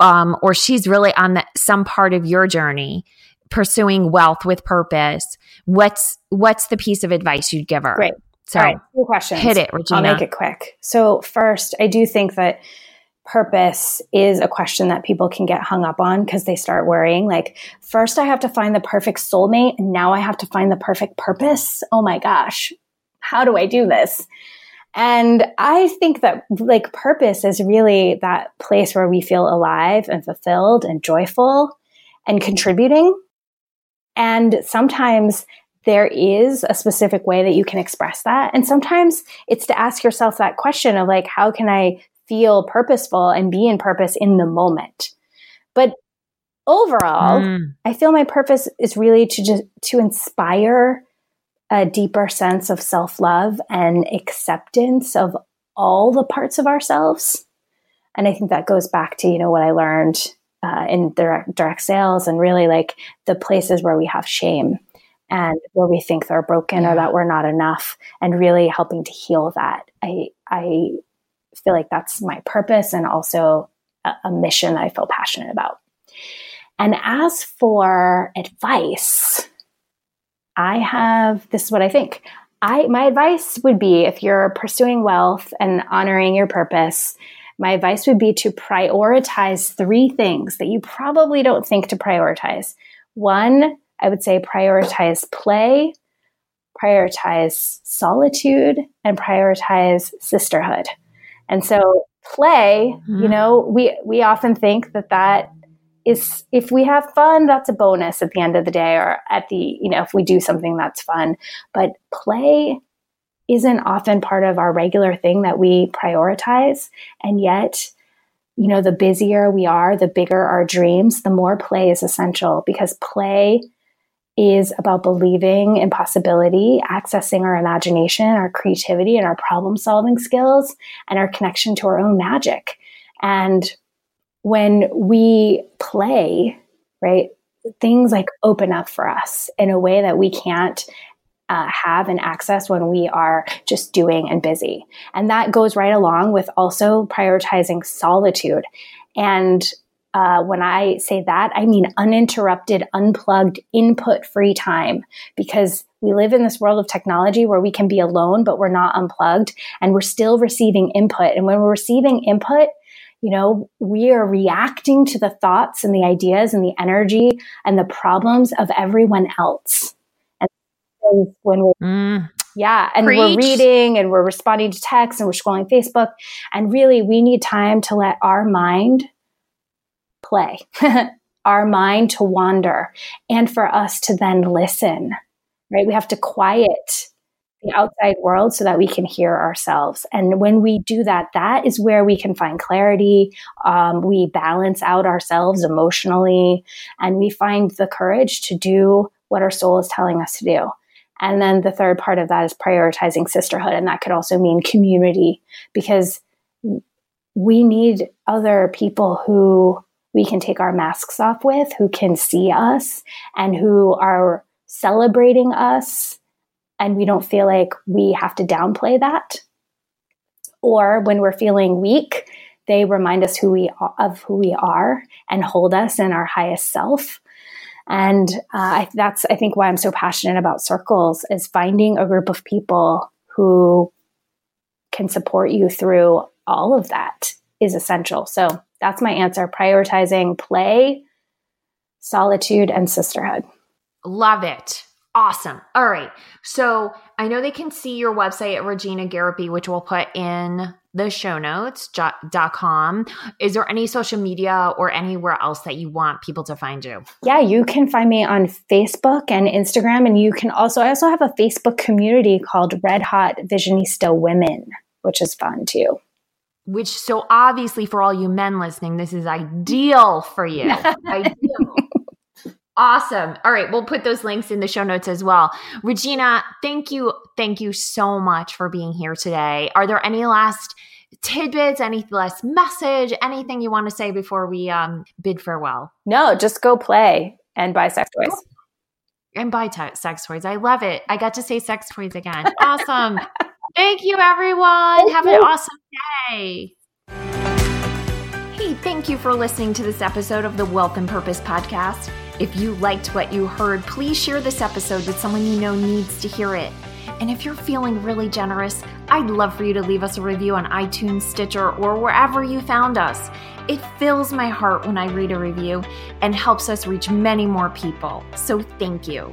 um, 0.00 0.36
or 0.42 0.54
she's 0.54 0.86
really 0.86 1.14
on 1.14 1.34
the, 1.34 1.44
some 1.56 1.84
part 1.84 2.14
of 2.14 2.24
your 2.24 2.46
journey 2.46 3.04
pursuing 3.50 4.10
wealth 4.10 4.44
with 4.44 4.64
purpose. 4.64 5.36
What's 5.64 6.18
what's 6.28 6.68
the 6.68 6.76
piece 6.76 7.04
of 7.04 7.12
advice 7.12 7.52
you'd 7.52 7.68
give 7.68 7.82
her? 7.82 7.94
Great. 7.94 8.14
So 8.46 8.60
All 8.60 8.64
right, 8.64 8.76
two 8.94 9.04
questions. 9.04 9.40
hit 9.42 9.56
it 9.58 9.70
Regena. 9.72 9.96
i'll 9.96 10.02
make 10.02 10.22
it 10.22 10.30
quick. 10.30 10.78
So 10.80 11.20
first 11.22 11.74
i 11.80 11.86
do 11.86 12.06
think 12.06 12.34
that 12.36 12.60
purpose 13.30 14.00
is 14.12 14.40
a 14.40 14.48
question 14.48 14.88
that 14.88 15.04
people 15.04 15.28
can 15.28 15.44
get 15.44 15.62
hung 15.62 15.84
up 15.84 16.00
on 16.00 16.24
because 16.24 16.44
they 16.44 16.56
start 16.56 16.86
worrying 16.86 17.26
like 17.26 17.58
first 17.80 18.18
i 18.18 18.24
have 18.24 18.40
to 18.40 18.48
find 18.48 18.74
the 18.74 18.80
perfect 18.80 19.18
soulmate 19.18 19.74
and 19.78 19.92
now 19.92 20.12
i 20.12 20.18
have 20.18 20.36
to 20.36 20.46
find 20.46 20.72
the 20.72 20.76
perfect 20.76 21.16
purpose? 21.16 21.82
Oh 21.92 22.02
my 22.02 22.18
gosh. 22.18 22.72
How 23.20 23.44
do 23.44 23.56
i 23.56 23.66
do 23.66 23.86
this? 23.86 24.26
And 24.94 25.44
i 25.58 25.88
think 26.00 26.22
that 26.22 26.46
like 26.58 26.92
purpose 26.92 27.44
is 27.44 27.60
really 27.60 28.18
that 28.22 28.56
place 28.58 28.94
where 28.94 29.08
we 29.08 29.20
feel 29.20 29.46
alive 29.46 30.08
and 30.08 30.24
fulfilled 30.24 30.84
and 30.84 31.02
joyful 31.02 31.78
and 32.26 32.40
contributing. 32.40 33.14
And 34.16 34.60
sometimes 34.64 35.46
there 35.84 36.06
is 36.06 36.66
a 36.68 36.74
specific 36.74 37.26
way 37.26 37.42
that 37.42 37.54
you 37.54 37.64
can 37.64 37.78
express 37.78 38.22
that. 38.24 38.50
And 38.52 38.66
sometimes 38.66 39.24
it's 39.46 39.66
to 39.66 39.78
ask 39.78 40.04
yourself 40.04 40.36
that 40.36 40.56
question 40.56 40.96
of 40.96 41.08
like, 41.08 41.26
how 41.26 41.50
can 41.50 41.68
I 41.68 42.04
feel 42.28 42.64
purposeful 42.64 43.30
and 43.30 43.50
be 43.50 43.66
in 43.66 43.78
purpose 43.78 44.16
in 44.20 44.36
the 44.36 44.46
moment. 44.46 45.10
But 45.74 45.94
overall, 46.66 47.40
mm. 47.40 47.74
I 47.84 47.94
feel 47.94 48.12
my 48.12 48.24
purpose 48.24 48.68
is 48.78 48.96
really 48.96 49.26
to 49.26 49.44
just 49.44 49.62
to 49.82 49.98
inspire 49.98 51.04
a 51.70 51.86
deeper 51.86 52.28
sense 52.28 52.70
of 52.70 52.80
self-love 52.80 53.60
and 53.68 54.06
acceptance 54.12 55.14
of 55.16 55.36
all 55.76 56.12
the 56.12 56.24
parts 56.24 56.58
of 56.58 56.66
ourselves. 56.66 57.44
And 58.16 58.26
I 58.26 58.34
think 58.34 58.50
that 58.50 58.66
goes 58.66 58.88
back 58.88 59.16
to, 59.18 59.28
you 59.28 59.38
know, 59.38 59.50
what 59.50 59.62
I 59.62 59.70
learned 59.70 60.34
uh, 60.62 60.86
in 60.88 61.12
direct, 61.12 61.54
direct 61.54 61.82
sales 61.82 62.26
and 62.26 62.40
really 62.40 62.66
like 62.66 62.94
the 63.26 63.34
places 63.34 63.82
where 63.82 63.96
we 63.96 64.06
have 64.06 64.26
shame 64.26 64.78
and 65.30 65.60
where 65.72 65.86
we 65.86 66.00
think 66.00 66.26
they're 66.26 66.42
broken 66.42 66.82
yeah. 66.82 66.92
or 66.92 66.94
that 66.96 67.12
we're 67.12 67.28
not 67.28 67.44
enough 67.44 67.96
and 68.20 68.38
really 68.38 68.66
helping 68.66 69.04
to 69.04 69.12
heal 69.12 69.52
that. 69.54 69.90
I, 70.02 70.28
I 70.48 70.92
feel 71.60 71.72
like 71.74 71.88
that's 71.90 72.22
my 72.22 72.40
purpose 72.44 72.92
and 72.92 73.06
also 73.06 73.68
a, 74.04 74.12
a 74.24 74.30
mission 74.30 74.76
I 74.76 74.88
feel 74.88 75.06
passionate 75.08 75.50
about. 75.50 75.78
And 76.78 76.94
as 77.02 77.42
for 77.42 78.32
advice, 78.36 79.48
I 80.56 80.78
have 80.78 81.48
this 81.50 81.64
is 81.64 81.70
what 81.70 81.82
I 81.82 81.88
think. 81.88 82.22
I 82.60 82.86
my 82.86 83.04
advice 83.04 83.58
would 83.62 83.78
be 83.78 84.02
if 84.02 84.22
you're 84.22 84.50
pursuing 84.50 85.02
wealth 85.02 85.52
and 85.60 85.82
honoring 85.90 86.34
your 86.34 86.46
purpose, 86.46 87.16
my 87.58 87.72
advice 87.72 88.06
would 88.06 88.18
be 88.18 88.32
to 88.34 88.50
prioritize 88.50 89.74
three 89.74 90.08
things 90.08 90.58
that 90.58 90.66
you 90.66 90.80
probably 90.80 91.42
don't 91.42 91.66
think 91.66 91.88
to 91.88 91.96
prioritize. 91.96 92.74
One, 93.14 93.76
I 94.00 94.08
would 94.08 94.22
say 94.22 94.40
prioritize 94.40 95.28
play, 95.30 95.92
prioritize 96.80 97.80
solitude, 97.82 98.78
and 99.04 99.18
prioritize 99.18 100.12
sisterhood. 100.20 100.86
And 101.48 101.64
so 101.64 102.06
play, 102.34 102.94
mm-hmm. 102.94 103.22
you 103.22 103.28
know, 103.28 103.60
we 103.60 103.98
we 104.04 104.22
often 104.22 104.54
think 104.54 104.92
that 104.92 105.10
that 105.10 105.50
is 106.04 106.44
if 106.52 106.70
we 106.70 106.84
have 106.84 107.12
fun, 107.14 107.46
that's 107.46 107.68
a 107.68 107.72
bonus 107.72 108.22
at 108.22 108.30
the 108.30 108.40
end 108.40 108.56
of 108.56 108.64
the 108.64 108.70
day 108.70 108.94
or 108.94 109.18
at 109.30 109.48
the, 109.50 109.78
you 109.80 109.90
know, 109.90 110.02
if 110.02 110.14
we 110.14 110.22
do 110.22 110.40
something 110.40 110.76
that's 110.76 111.02
fun. 111.02 111.36
But 111.74 111.92
play 112.12 112.78
isn't 113.48 113.80
often 113.80 114.20
part 114.20 114.44
of 114.44 114.58
our 114.58 114.72
regular 114.72 115.16
thing 115.16 115.42
that 115.42 115.58
we 115.58 115.90
prioritize. 115.92 116.90
And 117.22 117.40
yet, 117.40 117.90
you 118.56 118.68
know, 118.68 118.80
the 118.80 118.92
busier 118.92 119.50
we 119.50 119.66
are, 119.66 119.96
the 119.96 120.08
bigger 120.08 120.42
our 120.42 120.64
dreams, 120.64 121.22
the 121.22 121.30
more 121.30 121.56
play 121.56 121.90
is 121.90 122.02
essential 122.02 122.62
because 122.66 122.98
play 123.02 123.62
is 124.38 124.72
about 124.78 125.02
believing 125.02 125.78
in 125.78 125.90
possibility, 125.90 126.80
accessing 126.88 127.40
our 127.40 127.56
imagination, 127.56 128.26
our 128.26 128.48
creativity, 128.48 129.16
and 129.16 129.26
our 129.26 129.34
problem 129.34 129.76
solving 129.76 130.16
skills, 130.16 130.76
and 131.08 131.18
our 131.18 131.26
connection 131.26 131.74
to 131.74 131.88
our 131.88 131.98
own 131.98 132.16
magic. 132.16 132.78
And 133.20 133.68
when 134.42 134.88
we 134.94 135.64
play, 135.80 136.56
right, 137.02 137.30
things 137.80 138.12
like 138.12 138.28
open 138.44 138.70
up 138.70 138.88
for 138.88 139.08
us 139.08 139.50
in 139.58 139.70
a 139.70 139.80
way 139.80 140.02
that 140.02 140.18
we 140.18 140.30
can't 140.30 140.84
uh, 141.48 141.68
have 141.84 142.08
and 142.08 142.20
access 142.20 142.70
when 142.70 142.88
we 142.88 143.08
are 143.08 143.44
just 143.66 143.92
doing 143.92 144.28
and 144.30 144.40
busy. 144.40 144.86
And 145.14 145.30
that 145.30 145.50
goes 145.50 145.74
right 145.74 145.92
along 145.92 146.30
with 146.30 146.48
also 146.56 147.06
prioritizing 147.06 147.84
solitude. 147.84 148.64
And 149.16 149.68
uh, 150.14 150.42
when 150.42 150.62
I 150.62 150.96
say 150.98 151.22
that, 151.26 151.50
I 151.54 151.66
mean 151.66 151.86
uninterrupted, 151.96 152.84
unplugged, 152.94 153.60
input 153.72 154.24
free 154.24 154.54
time 154.54 155.04
because 155.36 155.84
we 156.00 156.14
live 156.14 156.32
in 156.32 156.44
this 156.44 156.60
world 156.60 156.78
of 156.78 156.90
technology 156.90 157.44
where 157.44 157.60
we 157.60 157.70
can 157.70 157.88
be 157.88 158.00
alone, 158.00 158.44
but 158.44 158.58
we're 158.58 158.68
not 158.68 158.96
unplugged 158.96 159.54
and 159.80 159.92
we're 159.92 160.00
still 160.00 160.38
receiving 160.38 160.90
input. 160.94 161.36
And 161.36 161.44
when 161.44 161.60
we're 161.60 161.70
receiving 161.70 162.24
input, 162.24 162.68
you 163.20 163.30
know, 163.30 163.68
we 163.80 164.10
are 164.10 164.26
reacting 164.26 165.04
to 165.06 165.18
the 165.18 165.30
thoughts 165.30 165.84
and 165.84 165.94
the 165.94 166.04
ideas 166.04 166.54
and 166.54 166.64
the 166.64 166.74
energy 166.80 167.38
and 167.64 167.78
the 167.78 167.84
problems 167.84 168.52
of 168.58 168.70
everyone 168.76 169.26
else. 169.38 169.94
And 170.40 171.34
when 171.42 171.64
we're, 171.64 171.72
mm. 171.82 172.30
yeah, 172.54 172.90
and 172.94 173.06
Preach. 173.06 173.18
we're 173.18 173.36
reading 173.36 173.98
and 173.98 174.10
we're 174.10 174.24
responding 174.24 174.70
to 174.70 174.80
texts 174.80 175.20
and 175.20 175.26
we're 175.26 175.32
scrolling 175.32 175.68
Facebook. 175.68 176.12
And 176.52 176.72
really, 176.72 177.02
we 177.02 177.20
need 177.20 177.42
time 177.42 177.80
to 177.82 177.96
let 177.96 178.18
our 178.22 178.44
mind 178.44 179.04
play. 180.28 180.58
our 181.44 181.64
mind 181.64 182.10
to 182.10 182.22
wander 182.22 182.92
and 183.30 183.50
for 183.50 183.74
us 183.74 184.00
to 184.00 184.14
then 184.14 184.42
listen, 184.42 185.12
right? 185.72 185.86
We 185.86 185.94
have 185.94 186.08
to 186.08 186.16
quiet 186.16 187.08
the 187.62 187.72
outside 187.74 188.16
world 188.20 188.54
so 188.54 188.64
that 188.64 188.78
we 188.78 188.86
can 188.86 189.04
hear 189.04 189.34
ourselves. 189.34 190.06
And 190.12 190.40
when 190.40 190.60
we 190.60 190.78
do 190.80 191.02
that, 191.04 191.28
that 191.34 191.66
is 191.66 191.80
where 191.80 192.04
we 192.04 192.16
can 192.16 192.34
find 192.34 192.58
clarity. 192.58 193.36
Um, 193.64 194.02
we 194.02 194.26
balance 194.26 194.82
out 194.82 195.06
ourselves 195.06 195.64
emotionally 195.64 196.64
and 197.00 197.16
we 197.16 197.30
find 197.30 197.70
the 197.72 197.86
courage 197.86 198.42
to 198.42 198.56
do 198.56 199.10
what 199.28 199.42
our 199.42 199.50
soul 199.50 199.78
is 199.78 199.88
telling 199.88 200.20
us 200.20 200.38
to 200.38 200.44
do. 200.44 200.70
And 201.20 201.42
then 201.42 201.62
the 201.62 201.72
third 201.72 201.98
part 201.98 202.18
of 202.18 202.28
that 202.28 202.44
is 202.44 202.54
prioritizing 202.54 203.28
sisterhood. 203.28 203.72
And 203.72 203.88
that 203.88 204.02
could 204.02 204.12
also 204.12 204.38
mean 204.38 204.60
community 204.62 205.42
because 205.72 206.20
we 207.34 207.64
need 207.64 208.08
other 208.26 208.70
people 208.72 209.20
who 209.26 209.82
we 210.14 210.24
can 210.24 210.40
take 210.40 210.60
our 210.60 210.72
masks 210.72 211.20
off 211.20 211.44
with, 211.44 211.72
who 211.78 211.88
can 211.88 212.16
see 212.16 212.50
us 212.50 213.02
and 213.36 213.54
who 213.54 213.94
are 213.94 214.44
celebrating 214.66 215.52
us. 215.52 216.18
And 216.80 216.96
we 216.96 217.04
don't 217.04 217.24
feel 217.24 217.46
like 217.46 217.74
we 217.86 218.12
have 218.12 218.34
to 218.36 218.44
downplay 218.44 218.98
that. 219.00 219.40
Or 220.62 221.00
when 221.00 221.20
we're 221.20 221.32
feeling 221.32 221.80
weak, 221.80 222.28
they 222.66 222.84
remind 222.84 223.24
us 223.24 223.36
who 223.36 223.50
we 223.50 223.70
of 223.98 224.22
who 224.22 224.36
we 224.36 224.56
are 224.58 225.02
and 225.30 225.42
hold 225.42 225.72
us 225.74 225.98
in 225.98 226.12
our 226.12 226.26
highest 226.26 226.70
self. 226.70 227.20
And 227.88 228.28
uh, 228.52 228.86
that's, 228.94 229.24
I 229.30 229.36
think, 229.36 229.56
why 229.56 229.68
I'm 229.68 229.78
so 229.78 229.90
passionate 229.90 230.38
about 230.38 230.62
circles 230.62 231.24
is 231.30 231.46
finding 231.46 231.96
a 231.96 232.06
group 232.06 232.28
of 232.28 232.44
people 232.44 233.10
who 233.34 233.90
can 234.92 235.08
support 235.08 235.50
you 235.50 235.68
through 235.68 236.24
all 236.46 236.76
of 236.76 236.88
that 236.88 237.34
is 237.60 237.74
essential. 237.74 238.26
So 238.26 238.62
that's 238.80 239.02
my 239.02 239.12
answer 239.12 239.48
prioritizing 239.48 240.38
play, 240.38 241.04
solitude, 242.00 242.70
and 242.70 242.88
sisterhood. 242.88 243.44
Love 244.04 244.44
it. 244.44 244.84
Awesome. 245.14 245.60
All 245.74 245.88
right. 245.88 246.10
So 246.44 246.92
I 247.18 247.26
know 247.26 247.40
they 247.40 247.50
can 247.50 247.72
see 247.72 247.96
your 247.96 248.14
website 248.14 248.56
at 248.56 248.62
Regena 248.62 249.10
Garrepy, 249.10 249.50
which 249.50 249.68
we'll 249.68 249.80
put 249.80 250.06
in 250.14 250.72
the 250.94 251.10
show 251.10 251.38
notes 251.38 251.88
dot 251.88 252.52
com. 252.52 253.06
Is 253.40 253.54
there 253.54 253.68
any 253.68 253.86
social 253.86 254.20
media 254.20 254.72
or 254.78 254.92
anywhere 254.92 255.36
else 255.40 255.60
that 255.60 255.76
you 255.76 255.88
want 255.90 256.22
people 256.22 256.44
to 256.44 256.54
find 256.54 256.84
you? 256.84 257.02
Yeah, 257.24 257.40
you 257.40 257.64
can 257.64 257.88
find 257.88 258.08
me 258.08 258.24
on 258.24 258.46
Facebook 258.46 259.30
and 259.30 259.48
Instagram. 259.48 260.06
And 260.06 260.20
you 260.20 260.32
can 260.32 260.50
also, 260.50 260.82
I 260.82 260.88
also 260.88 261.08
have 261.08 261.22
a 261.22 261.32
Facebook 261.38 261.78
community 261.78 262.38
called 262.38 262.78
Red 262.82 263.02
Hot 263.02 263.36
Visionista 263.38 264.16
Women, 264.16 264.66
which 265.02 265.20
is 265.20 265.34
fun 265.34 265.64
too. 265.66 265.98
Which, 266.68 266.88
so 266.88 267.24
obviously, 267.30 267.86
for 267.86 268.02
all 268.02 268.12
you 268.12 268.28
men 268.28 268.60
listening, 268.60 268.98
this 268.98 269.14
is 269.14 269.24
ideal 269.24 270.20
for 270.20 270.44
you. 270.44 270.70
ideal. 271.08 271.34
Awesome. 272.76 273.38
All 273.42 273.52
right. 273.52 273.72
We'll 273.72 273.86
put 273.86 274.04
those 274.04 274.22
links 274.22 274.50
in 274.50 274.60
the 274.60 274.68
show 274.68 274.84
notes 274.84 275.08
as 275.08 275.24
well. 275.24 275.50
Regena, 275.82 276.42
thank 276.62 276.90
you. 276.90 277.14
Thank 277.38 277.62
you 277.62 277.72
so 277.72 278.20
much 278.20 278.54
for 278.54 278.68
being 278.68 278.92
here 278.92 279.16
today. 279.16 279.70
Are 279.74 279.86
there 279.86 280.04
any 280.04 280.26
last 280.26 280.74
tidbits, 281.22 281.80
any 281.80 282.04
last 282.10 282.44
message, 282.44 283.14
anything 283.22 283.62
you 283.62 283.70
want 283.70 283.88
to 283.88 283.96
say 283.96 284.10
before 284.10 284.46
we 284.46 284.68
um, 284.68 285.04
bid 285.22 285.40
farewell? 285.40 285.90
No, 286.04 286.34
just 286.34 286.60
go 286.60 286.76
play 286.76 287.38
and 287.56 287.72
buy 287.72 287.88
sex 287.88 288.10
toys. 288.14 288.44
And 289.34 289.50
buy 289.50 289.68
t- 289.68 289.94
sex 289.94 290.26
toys. 290.26 290.44
I 290.44 290.56
love 290.56 290.82
it. 290.82 291.02
I 291.08 291.16
got 291.16 291.32
to 291.34 291.42
say 291.42 291.60
sex 291.60 291.88
toys 291.90 292.14
again. 292.14 292.44
Awesome. 292.60 293.18
Thank 293.76 294.02
you, 294.02 294.16
everyone. 294.18 294.98
Thank 294.98 295.12
Have 295.12 295.26
you. 295.26 295.34
an 295.34 295.42
awesome 295.42 295.78
day. 296.30 296.72
Hey, 298.54 298.74
thank 298.74 299.08
you 299.08 299.16
for 299.16 299.34
listening 299.34 299.72
to 299.74 299.82
this 299.82 300.02
episode 300.02 300.44
of 300.44 300.56
the 300.56 300.64
Wealth 300.64 300.96
and 300.96 301.08
Purpose 301.08 301.40
Podcast. 301.40 302.10
If 302.40 302.54
you 302.56 302.74
liked 302.76 303.14
what 303.14 303.32
you 303.32 303.46
heard, 303.46 303.82
please 303.82 304.16
share 304.16 304.40
this 304.40 304.60
episode 304.60 305.06
with 305.06 305.18
someone 305.18 305.44
you 305.44 305.60
know 305.60 305.74
needs 305.74 306.20
to 306.22 306.28
hear 306.28 306.54
it. 306.54 306.72
And 307.20 307.30
if 307.30 307.44
you're 307.44 307.54
feeling 307.54 308.02
really 308.02 308.28
generous, 308.28 308.82
I'd 309.08 309.28
love 309.30 309.56
for 309.56 309.64
you 309.64 309.74
to 309.74 309.82
leave 309.82 310.02
us 310.02 310.18
a 310.18 310.22
review 310.22 310.54
on 310.54 310.66
iTunes, 310.66 311.22
Stitcher, 311.22 311.70
or 311.72 311.98
wherever 311.98 312.44
you 312.44 312.60
found 312.60 312.96
us. 312.96 313.30
It 313.66 313.80
fills 313.98 314.32
my 314.32 314.48
heart 314.48 314.86
when 314.86 314.96
I 314.96 315.10
read 315.12 315.32
a 315.32 315.38
review 315.38 315.82
and 316.20 316.34
helps 316.34 316.68
us 316.68 316.86
reach 316.86 317.10
many 317.10 317.44
more 317.44 317.70
people. 317.70 318.24
So 318.36 318.62
thank 318.62 319.08
you. 319.08 319.32